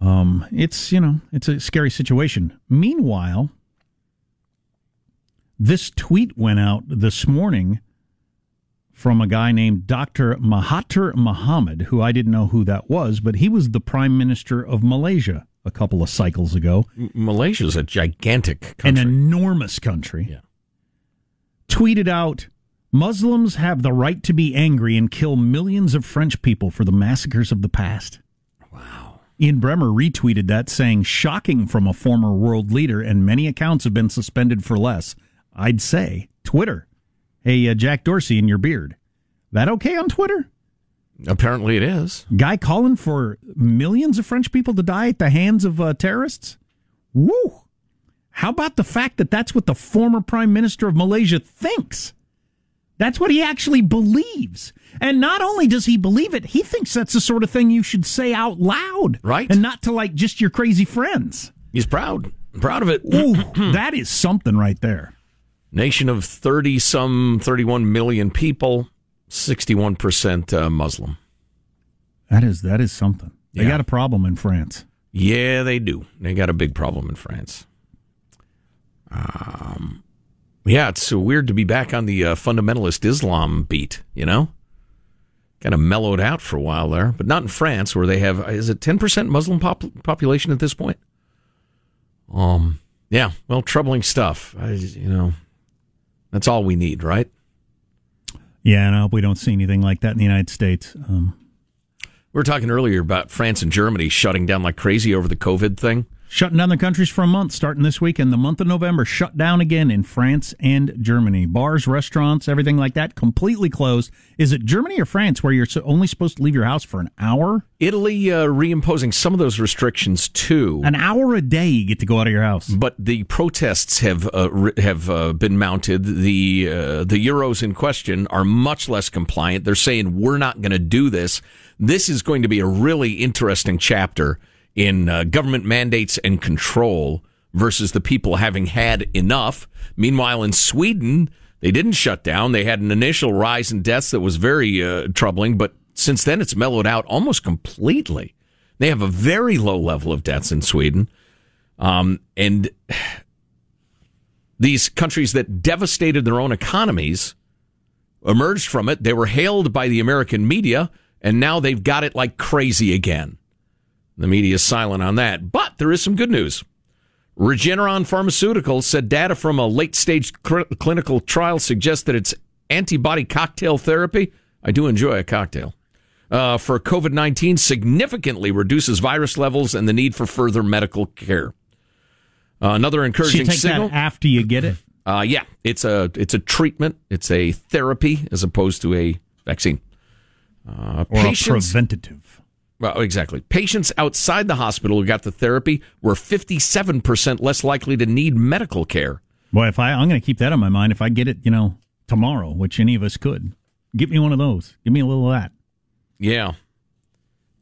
um, 0.00 0.46
it's 0.52 0.92
you 0.92 1.00
know 1.00 1.20
it's 1.32 1.48
a 1.48 1.58
scary 1.58 1.90
situation. 1.90 2.58
Meanwhile, 2.68 3.50
this 5.58 5.90
tweet 5.90 6.38
went 6.38 6.60
out 6.60 6.84
this 6.86 7.26
morning 7.26 7.80
from 8.92 9.20
a 9.20 9.26
guy 9.26 9.50
named 9.50 9.86
Dr. 9.86 10.36
Mahathir 10.36 11.14
Mohamad, 11.14 11.82
who 11.84 12.02
I 12.02 12.12
didn't 12.12 12.32
know 12.32 12.48
who 12.48 12.64
that 12.66 12.90
was, 12.90 13.18
but 13.20 13.36
he 13.36 13.48
was 13.48 13.70
the 13.70 13.80
prime 13.80 14.16
minister 14.16 14.62
of 14.62 14.84
Malaysia 14.84 15.46
a 15.64 15.70
couple 15.70 16.02
of 16.02 16.08
cycles 16.08 16.54
ago. 16.54 16.86
Malaysia 17.14 17.64
is 17.66 17.76
a 17.76 17.82
gigantic 17.82 18.76
country. 18.78 18.88
An 18.88 19.08
enormous 19.08 19.78
country. 19.78 20.28
Yeah. 20.30 20.40
Tweeted 21.68 22.08
out 22.08 22.48
Muslims 22.92 23.54
have 23.54 23.82
the 23.82 23.92
right 23.92 24.22
to 24.24 24.32
be 24.32 24.54
angry 24.54 24.96
and 24.96 25.10
kill 25.10 25.36
millions 25.36 25.94
of 25.94 26.04
French 26.04 26.42
people 26.42 26.70
for 26.70 26.84
the 26.84 26.92
massacres 26.92 27.52
of 27.52 27.62
the 27.62 27.68
past. 27.68 28.20
Wow. 28.72 29.20
Ian 29.40 29.60
Bremmer 29.60 29.94
retweeted 29.94 30.48
that, 30.48 30.68
saying, 30.68 31.04
shocking 31.04 31.66
from 31.66 31.86
a 31.86 31.92
former 31.92 32.32
world 32.32 32.72
leader, 32.72 33.00
and 33.00 33.24
many 33.24 33.46
accounts 33.46 33.84
have 33.84 33.94
been 33.94 34.10
suspended 34.10 34.64
for 34.64 34.76
less. 34.76 35.14
I'd 35.54 35.80
say, 35.80 36.28
Twitter. 36.44 36.86
Hey, 37.42 37.68
uh, 37.68 37.74
Jack 37.74 38.04
Dorsey 38.04 38.38
in 38.38 38.48
your 38.48 38.58
beard. 38.58 38.96
That 39.52 39.68
okay 39.68 39.96
on 39.96 40.08
Twitter? 40.08 40.50
Apparently, 41.26 41.76
it 41.76 41.82
is. 41.82 42.26
Guy 42.36 42.56
calling 42.56 42.96
for 42.96 43.38
millions 43.54 44.18
of 44.18 44.26
French 44.26 44.52
people 44.52 44.74
to 44.74 44.82
die 44.82 45.08
at 45.08 45.18
the 45.18 45.30
hands 45.30 45.64
of 45.64 45.80
uh, 45.80 45.94
terrorists. 45.94 46.56
Woo! 47.12 47.62
How 48.30 48.50
about 48.50 48.76
the 48.76 48.84
fact 48.84 49.18
that 49.18 49.30
that's 49.30 49.54
what 49.54 49.66
the 49.66 49.74
former 49.74 50.20
prime 50.20 50.52
minister 50.52 50.88
of 50.88 50.96
Malaysia 50.96 51.40
thinks? 51.40 52.14
That's 52.96 53.18
what 53.18 53.30
he 53.30 53.42
actually 53.42 53.80
believes. 53.80 54.72
And 55.00 55.20
not 55.20 55.40
only 55.40 55.66
does 55.66 55.86
he 55.86 55.96
believe 55.96 56.34
it, 56.34 56.46
he 56.46 56.62
thinks 56.62 56.92
that's 56.92 57.14
the 57.14 57.20
sort 57.20 57.42
of 57.42 57.50
thing 57.50 57.70
you 57.70 57.82
should 57.82 58.04
say 58.04 58.34
out 58.34 58.58
loud. 58.58 59.18
Right. 59.22 59.50
And 59.50 59.62
not 59.62 59.82
to 59.82 59.92
like 59.92 60.14
just 60.14 60.40
your 60.40 60.50
crazy 60.50 60.84
friends. 60.84 61.52
He's 61.72 61.86
proud. 61.86 62.32
Proud 62.60 62.82
of 62.82 62.88
it. 62.88 63.02
Ooh, 63.04 63.34
that 63.72 63.94
is 63.94 64.10
something 64.10 64.56
right 64.56 64.80
there. 64.80 65.14
Nation 65.72 66.08
of 66.08 66.24
30 66.24 66.78
some 66.78 67.40
31 67.42 67.90
million 67.90 68.30
people. 68.30 68.88
61% 69.30 70.52
uh, 70.52 70.68
Muslim. 70.68 71.16
That 72.28 72.44
is 72.44 72.62
that 72.62 72.80
is 72.80 72.92
something. 72.92 73.30
They 73.54 73.62
yeah. 73.62 73.70
got 73.70 73.80
a 73.80 73.84
problem 73.84 74.24
in 74.24 74.36
France. 74.36 74.84
Yeah, 75.12 75.62
they 75.62 75.78
do. 75.78 76.06
They 76.20 76.34
got 76.34 76.50
a 76.50 76.52
big 76.52 76.74
problem 76.74 77.08
in 77.08 77.16
France. 77.16 77.66
Um, 79.10 80.04
yeah, 80.64 80.88
it's 80.88 81.04
so 81.04 81.18
weird 81.18 81.48
to 81.48 81.54
be 81.54 81.64
back 81.64 81.92
on 81.92 82.06
the 82.06 82.24
uh, 82.24 82.34
fundamentalist 82.34 83.04
Islam 83.04 83.64
beat. 83.64 84.02
You 84.14 84.26
know, 84.26 84.48
kind 85.60 85.74
of 85.74 85.80
mellowed 85.80 86.20
out 86.20 86.40
for 86.40 86.56
a 86.56 86.62
while 86.62 86.90
there, 86.90 87.12
but 87.16 87.26
not 87.26 87.42
in 87.42 87.48
France 87.48 87.96
where 87.96 88.06
they 88.06 88.18
have 88.18 88.48
is 88.50 88.68
it 88.68 88.80
ten 88.80 88.98
percent 88.98 89.28
Muslim 89.28 89.58
pop- 89.58 90.02
population 90.04 90.52
at 90.52 90.60
this 90.60 90.74
point. 90.74 90.98
Um, 92.32 92.78
yeah, 93.08 93.32
well, 93.48 93.62
troubling 93.62 94.02
stuff. 94.02 94.54
I, 94.58 94.70
you 94.72 95.08
know, 95.08 95.32
that's 96.30 96.46
all 96.46 96.62
we 96.62 96.76
need, 96.76 97.02
right? 97.02 97.28
Yeah, 98.62 98.86
and 98.86 98.94
I 98.94 99.00
hope 99.00 99.12
we 99.12 99.20
don't 99.20 99.36
see 99.36 99.52
anything 99.52 99.80
like 99.80 100.00
that 100.00 100.12
in 100.12 100.18
the 100.18 100.24
United 100.24 100.50
States. 100.50 100.94
Um, 100.94 101.36
we 102.32 102.38
were 102.38 102.44
talking 102.44 102.70
earlier 102.70 103.00
about 103.00 103.30
France 103.30 103.62
and 103.62 103.72
Germany 103.72 104.08
shutting 104.08 104.46
down 104.46 104.62
like 104.62 104.76
crazy 104.76 105.14
over 105.14 105.28
the 105.28 105.36
COVID 105.36 105.76
thing. 105.76 106.06
Shutting 106.32 106.58
down 106.58 106.68
the 106.68 106.76
countries 106.76 107.08
for 107.08 107.24
a 107.24 107.26
month, 107.26 107.50
starting 107.50 107.82
this 107.82 108.00
week, 108.00 108.20
and 108.20 108.32
the 108.32 108.36
month 108.36 108.60
of 108.60 108.68
November 108.68 109.04
shut 109.04 109.36
down 109.36 109.60
again 109.60 109.90
in 109.90 110.04
France 110.04 110.54
and 110.60 110.94
Germany. 111.00 111.44
Bars, 111.44 111.88
restaurants, 111.88 112.46
everything 112.46 112.76
like 112.76 112.94
that, 112.94 113.16
completely 113.16 113.68
closed. 113.68 114.12
Is 114.38 114.52
it 114.52 114.64
Germany 114.64 115.00
or 115.00 115.04
France 115.04 115.42
where 115.42 115.52
you're 115.52 115.66
only 115.82 116.06
supposed 116.06 116.36
to 116.36 116.44
leave 116.44 116.54
your 116.54 116.66
house 116.66 116.84
for 116.84 117.00
an 117.00 117.10
hour? 117.18 117.66
Italy 117.80 118.30
uh, 118.30 118.46
reimposing 118.46 119.12
some 119.12 119.32
of 119.32 119.40
those 119.40 119.58
restrictions 119.58 120.28
too. 120.28 120.80
An 120.84 120.94
hour 120.94 121.34
a 121.34 121.42
day 121.42 121.66
you 121.66 121.84
get 121.84 121.98
to 121.98 122.06
go 122.06 122.20
out 122.20 122.28
of 122.28 122.32
your 122.32 122.44
house. 122.44 122.68
But 122.68 122.94
the 122.96 123.24
protests 123.24 123.98
have 123.98 124.32
uh, 124.32 124.70
have 124.76 125.10
uh, 125.10 125.32
been 125.32 125.58
mounted. 125.58 126.04
The 126.04 126.68
uh, 126.70 127.04
the 127.04 127.26
euros 127.26 127.60
in 127.60 127.74
question 127.74 128.28
are 128.28 128.44
much 128.44 128.88
less 128.88 129.08
compliant. 129.08 129.64
They're 129.64 129.74
saying 129.74 130.20
we're 130.20 130.38
not 130.38 130.60
going 130.62 130.70
to 130.70 130.78
do 130.78 131.10
this. 131.10 131.42
This 131.80 132.08
is 132.08 132.22
going 132.22 132.42
to 132.42 132.48
be 132.48 132.60
a 132.60 132.66
really 132.66 133.14
interesting 133.14 133.78
chapter 133.78 134.38
in 134.74 135.08
uh, 135.08 135.24
government 135.24 135.64
mandates 135.64 136.18
and 136.18 136.40
control 136.40 137.24
versus 137.52 137.92
the 137.92 138.00
people 138.00 138.36
having 138.36 138.66
had 138.66 139.08
enough. 139.14 139.68
Meanwhile, 139.96 140.42
in 140.42 140.52
Sweden, 140.52 141.30
they 141.60 141.70
didn't 141.70 141.92
shut 141.92 142.24
down. 142.24 142.52
They 142.52 142.64
had 142.64 142.80
an 142.80 142.90
initial 142.90 143.32
rise 143.32 143.72
in 143.72 143.82
deaths 143.82 144.10
that 144.12 144.20
was 144.20 144.36
very 144.36 144.82
uh, 144.82 145.08
troubling, 145.14 145.58
but 145.58 145.74
since 145.94 146.24
then 146.24 146.40
it's 146.40 146.56
mellowed 146.56 146.86
out 146.86 147.04
almost 147.06 147.42
completely. 147.42 148.34
They 148.78 148.88
have 148.88 149.02
a 149.02 149.08
very 149.08 149.58
low 149.58 149.78
level 149.78 150.12
of 150.12 150.22
deaths 150.22 150.52
in 150.52 150.62
Sweden. 150.62 151.08
Um, 151.78 152.20
and 152.36 152.70
these 154.58 154.88
countries 154.88 155.32
that 155.32 155.62
devastated 155.62 156.24
their 156.24 156.40
own 156.40 156.52
economies 156.52 157.34
emerged 158.24 158.68
from 158.68 158.88
it. 158.88 159.02
They 159.02 159.12
were 159.12 159.26
hailed 159.26 159.72
by 159.72 159.88
the 159.88 160.00
American 160.00 160.46
media, 160.46 160.90
and 161.20 161.40
now 161.40 161.60
they've 161.60 161.82
got 161.82 162.04
it 162.04 162.14
like 162.14 162.36
crazy 162.36 162.94
again. 162.94 163.38
The 164.18 164.26
media 164.26 164.54
is 164.54 164.62
silent 164.62 165.02
on 165.02 165.14
that. 165.16 165.50
But 165.50 165.78
there 165.78 165.92
is 165.92 166.02
some 166.02 166.16
good 166.16 166.30
news. 166.30 166.62
Regeneron 167.38 168.02
Pharmaceuticals 168.02 168.82
said 168.82 169.08
data 169.08 169.34
from 169.34 169.58
a 169.58 169.66
late 169.66 169.94
stage 169.94 170.32
clinical 170.42 171.20
trial 171.20 171.58
suggests 171.58 172.04
that 172.04 172.14
its 172.14 172.34
antibody 172.68 173.24
cocktail 173.24 173.78
therapy, 173.78 174.32
I 174.62 174.72
do 174.72 174.86
enjoy 174.86 175.18
a 175.18 175.24
cocktail, 175.24 175.74
uh, 176.30 176.58
for 176.58 176.78
COVID 176.78 177.12
19 177.12 177.56
significantly 177.56 178.50
reduces 178.50 178.98
virus 178.98 179.38
levels 179.38 179.74
and 179.74 179.88
the 179.88 179.92
need 179.92 180.14
for 180.14 180.26
further 180.26 180.62
medical 180.62 181.06
care. 181.06 181.54
Uh, 182.62 182.70
another 182.70 183.04
encouraging 183.04 183.38
so 183.38 183.42
you 183.44 183.46
take 183.46 183.58
signal. 183.58 183.88
That 183.88 183.94
after 183.94 184.28
you 184.28 184.44
get 184.44 184.64
it? 184.64 184.76
Uh, 185.06 185.24
yeah, 185.26 185.44
it's 185.64 185.84
a 185.84 186.10
it's 186.14 186.34
a 186.34 186.38
treatment. 186.38 186.96
It's 187.08 187.30
a 187.30 187.52
therapy 187.52 188.28
as 188.30 188.42
opposed 188.42 188.82
to 188.82 188.94
a 188.94 189.18
vaccine. 189.46 189.80
Uh, 190.68 191.06
or 191.08 191.22
patients, 191.22 191.70
a 191.70 191.72
preventative. 191.72 192.39
Well, 192.80 192.98
exactly. 193.00 193.40
Patients 193.42 193.92
outside 193.98 194.48
the 194.48 194.54
hospital 194.54 194.98
who 194.98 195.06
got 195.06 195.22
the 195.22 195.30
therapy 195.30 195.82
were 196.00 196.14
57% 196.14 197.40
less 197.40 197.62
likely 197.62 197.96
to 197.98 198.06
need 198.06 198.34
medical 198.34 198.86
care. 198.86 199.20
Boy, 199.52 199.68
if 199.68 199.78
I, 199.78 199.92
I'm 199.92 200.08
going 200.08 200.20
to 200.20 200.24
keep 200.24 200.38
that 200.38 200.52
on 200.52 200.60
my 200.60 200.70
mind. 200.70 200.90
If 200.90 201.02
I 201.02 201.10
get 201.10 201.28
it, 201.28 201.38
you 201.42 201.50
know, 201.50 201.76
tomorrow, 202.06 202.50
which 202.50 202.80
any 202.80 202.94
of 202.94 203.02
us 203.02 203.18
could. 203.18 203.52
Give 203.94 204.10
me 204.10 204.18
one 204.18 204.32
of 204.32 204.38
those. 204.38 204.76
Give 204.82 204.92
me 204.92 205.00
a 205.00 205.06
little 205.06 205.30
of 205.30 205.40
that. 205.40 205.52
Yeah. 206.18 206.52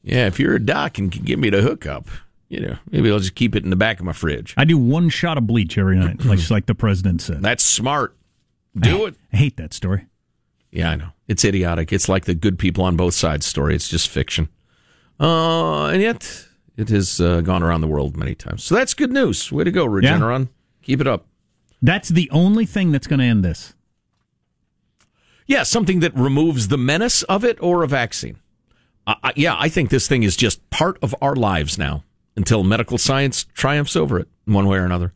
Yeah, 0.03 0.27
if 0.27 0.39
you're 0.39 0.55
a 0.55 0.65
doc 0.65 0.99
and 0.99 1.11
can 1.11 1.25
give 1.25 1.39
me 1.39 1.51
the 1.51 1.63
hookup, 1.63 2.07
you 2.49 2.61
know, 2.61 2.77
maybe 2.91 3.11
I'll 3.11 3.19
just 3.19 3.35
keep 3.35 3.57
it 3.57 3.65
in 3.65 3.71
the 3.71 3.77
back 3.77 3.99
of 3.99 4.07
my 4.07 4.13
fridge. 4.13 4.55
I 4.57 4.65
do 4.65 4.79
one 4.79 5.09
shot 5.09 5.37
of 5.37 5.47
bleach 5.47 5.77
every 5.77 5.97
night, 5.97 6.25
like 6.25 6.39
just 6.39 6.51
like 6.51 6.67
the 6.67 6.75
president 6.75 7.23
said. 7.23 7.43
That's 7.43 7.65
smart. 7.65 8.17
Do 8.79 9.07
it. 9.07 9.17
I 9.33 9.37
hate 9.37 9.57
that 9.57 9.75
story. 9.75 10.07
Yeah, 10.71 10.91
I 10.91 10.97
know. 10.97 11.09
It's 11.27 11.45
idiotic. 11.45 11.93
It's 11.93 12.09
like 12.09 12.27
the 12.27 12.35
good 12.35 12.59
people 12.59 12.85
on 12.85 12.97
both 12.97 13.15
sides 13.15 13.45
story. 13.47 13.75
It's 13.75 13.89
just 13.89 14.09
fiction. 14.09 14.49
Uh, 15.21 15.87
and 15.87 16.01
yet, 16.03 16.47
it 16.77 16.89
has 16.91 17.21
uh, 17.21 17.41
gone 17.41 17.63
around 17.63 17.81
the 17.81 17.89
world 17.89 18.17
many 18.17 18.35
times. 18.35 18.63
So 18.65 18.75
that's 18.75 18.95
good 18.95 19.13
news. 19.13 19.51
Way 19.51 19.65
to 19.65 19.71
go, 19.71 19.87
Regeneron. 19.87 20.49
Keep 20.83 21.01
it 21.01 21.07
up. 21.07 21.27
That's 21.83 22.09
the 22.09 22.31
only 22.31 22.67
thing 22.67 22.93
that's 22.93 23.07
going 23.07 23.21
to 23.21 23.25
end 23.25 23.45
this. 23.45 23.75
Yeah, 25.47 25.63
something 25.63 26.01
that 26.01 26.15
removes 26.15 26.69
the 26.69 26.79
menace 26.79 27.23
of 27.25 27.45
it 27.45 27.57
or 27.61 27.83
a 27.83 27.89
vaccine. 27.89 28.39
Uh, 29.07 29.33
yeah, 29.35 29.57
I 29.59 29.69
think 29.69 29.89
this 29.91 30.07
thing 30.07 30.23
is 30.23 30.37
just 30.37 30.69
part 30.71 30.99
of 31.03 31.15
our 31.23 31.35
lives 31.35 31.79
now 31.79 32.05
until 32.37 32.63
medical 32.63 32.99
science 32.99 33.45
triumphs 33.55 33.97
over 33.97 34.19
it 34.19 34.29
in 34.47 34.53
one 34.53 34.67
way 34.67 34.79
or 34.79 34.85
another. 34.85 35.15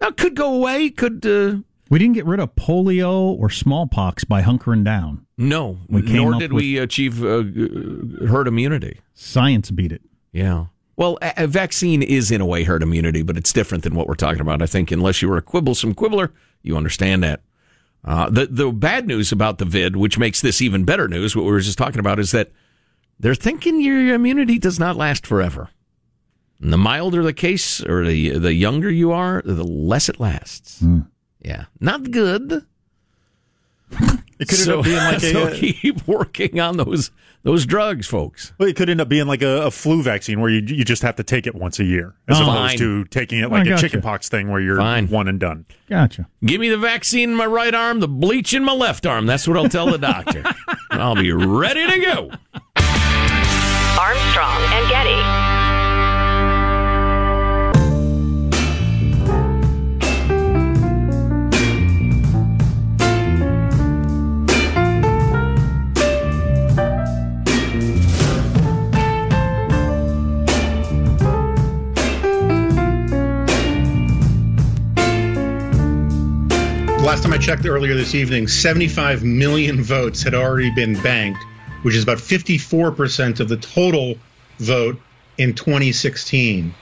Now, 0.00 0.08
it 0.08 0.16
could 0.16 0.34
go 0.34 0.54
away. 0.54 0.90
Could. 0.90 1.24
Uh, 1.24 1.58
We 1.90 1.98
didn't 1.98 2.14
get 2.14 2.26
rid 2.26 2.40
of 2.40 2.54
polio 2.54 3.38
or 3.38 3.48
smallpox 3.50 4.24
by 4.24 4.42
hunkering 4.42 4.84
down. 4.84 5.26
no, 5.36 5.78
We 5.88 6.02
nor 6.02 6.34
did 6.34 6.52
we 6.52 6.78
achieve 6.78 7.24
uh, 7.24 7.44
herd 8.26 8.46
immunity. 8.46 9.00
Science 9.14 9.70
beat 9.70 9.92
it. 9.92 10.02
Yeah. 10.32 10.66
Well, 10.96 11.16
a, 11.22 11.46
vaccine 11.46 12.02
is 12.02 12.30
in 12.30 12.40
a 12.40 12.46
way 12.46 12.64
herd 12.64 12.82
immunity, 12.82 13.22
but 13.22 13.36
it's 13.36 13.52
different 13.52 13.84
than 13.84 13.94
what 13.94 14.08
we're 14.08 14.14
talking 14.16 14.40
about. 14.40 14.60
I 14.62 14.66
think 14.66 14.90
unless 14.90 15.22
you 15.22 15.28
were 15.28 15.36
a 15.36 15.42
quibblesome 15.42 15.94
quibbler, 15.94 16.32
you 16.62 16.76
understand 16.76 17.22
that. 17.22 17.40
Uh, 18.04 18.28
the 18.30 18.46
the 18.46 18.70
bad 18.72 19.06
news 19.06 19.32
about 19.32 19.58
the 19.58 19.64
vid, 19.64 19.96
which 19.96 20.18
makes 20.18 20.40
this 20.40 20.60
even 20.60 20.84
better 20.84 21.08
news, 21.08 21.34
what 21.34 21.44
we 21.44 21.50
were 21.50 21.60
just 21.60 21.78
talking 21.78 22.00
about, 22.00 22.18
is 22.18 22.30
that 22.32 22.50
they're 23.18 23.34
thinking 23.34 23.80
your 23.80 24.14
immunity 24.14 24.58
does 24.58 24.78
not 24.78 24.96
last 24.96 25.26
forever. 25.26 25.70
And 26.60 26.72
the 26.72 26.78
milder 26.78 27.22
the 27.22 27.32
case, 27.32 27.80
or 27.84 28.04
the 28.04 28.38
the 28.38 28.54
younger 28.54 28.90
you 28.90 29.12
are, 29.12 29.42
the 29.44 29.64
less 29.64 30.08
it 30.08 30.18
lasts. 30.20 30.82
Yeah, 31.40 31.64
not 31.80 32.10
good. 32.10 32.64
It 34.40 34.46
could 34.48 34.60
end 34.60 34.70
up 34.70 34.84
being 34.84 34.96
like 34.96 35.20
so 35.32 35.48
a. 35.48 35.54
keep 35.54 36.06
working 36.06 36.60
on 36.60 36.76
those 36.76 37.10
those 37.44 37.64
drugs, 37.66 38.06
folks. 38.06 38.52
Well, 38.58 38.68
it 38.68 38.76
could 38.76 38.90
end 38.90 39.00
up 39.00 39.08
being 39.08 39.26
like 39.26 39.42
a, 39.42 39.62
a 39.62 39.70
flu 39.70 40.02
vaccine 40.02 40.40
where 40.40 40.50
you 40.50 40.60
you 40.60 40.84
just 40.84 41.02
have 41.02 41.16
to 41.16 41.22
take 41.22 41.46
it 41.46 41.54
once 41.54 41.78
a 41.80 41.84
year, 41.84 42.14
as 42.28 42.38
Oh. 42.38 42.42
opposed 42.42 42.58
Fine. 42.70 42.78
to 42.78 43.04
taking 43.06 43.38
it 43.40 43.50
like 43.50 43.66
a 43.66 43.70
gotcha. 43.70 43.82
chickenpox 43.82 44.28
thing 44.28 44.48
where 44.50 44.60
you're 44.60 44.76
Fine. 44.76 45.08
one 45.08 45.26
and 45.28 45.40
done. 45.40 45.64
Gotcha. 45.88 46.28
Give 46.44 46.60
me 46.60 46.68
the 46.68 46.78
vaccine 46.78 47.30
in 47.30 47.36
my 47.36 47.46
right 47.46 47.74
arm, 47.74 48.00
the 48.00 48.08
bleach 48.08 48.52
in 48.54 48.62
my 48.64 48.72
left 48.72 49.06
arm. 49.06 49.26
That's 49.26 49.48
what 49.48 49.56
I'll 49.56 49.68
tell 49.68 49.90
the 49.90 49.98
doctor. 49.98 50.44
I'll 50.90 51.14
be 51.16 51.32
ready 51.32 51.86
to 51.86 51.98
go. 52.00 52.30
Armstrong 53.98 54.62
and 54.72 54.88
Getty. 54.88 55.67
I 77.38 77.40
checked 77.40 77.66
earlier 77.66 77.94
this 77.94 78.16
evening, 78.16 78.48
75 78.48 79.22
million 79.22 79.80
votes 79.80 80.24
had 80.24 80.34
already 80.34 80.72
been 80.72 81.00
banked, 81.00 81.40
which 81.82 81.94
is 81.94 82.02
about 82.02 82.18
54% 82.18 83.38
of 83.38 83.48
the 83.48 83.56
total 83.56 84.16
vote 84.58 85.00
in 85.38 85.54
2016. 85.54 86.74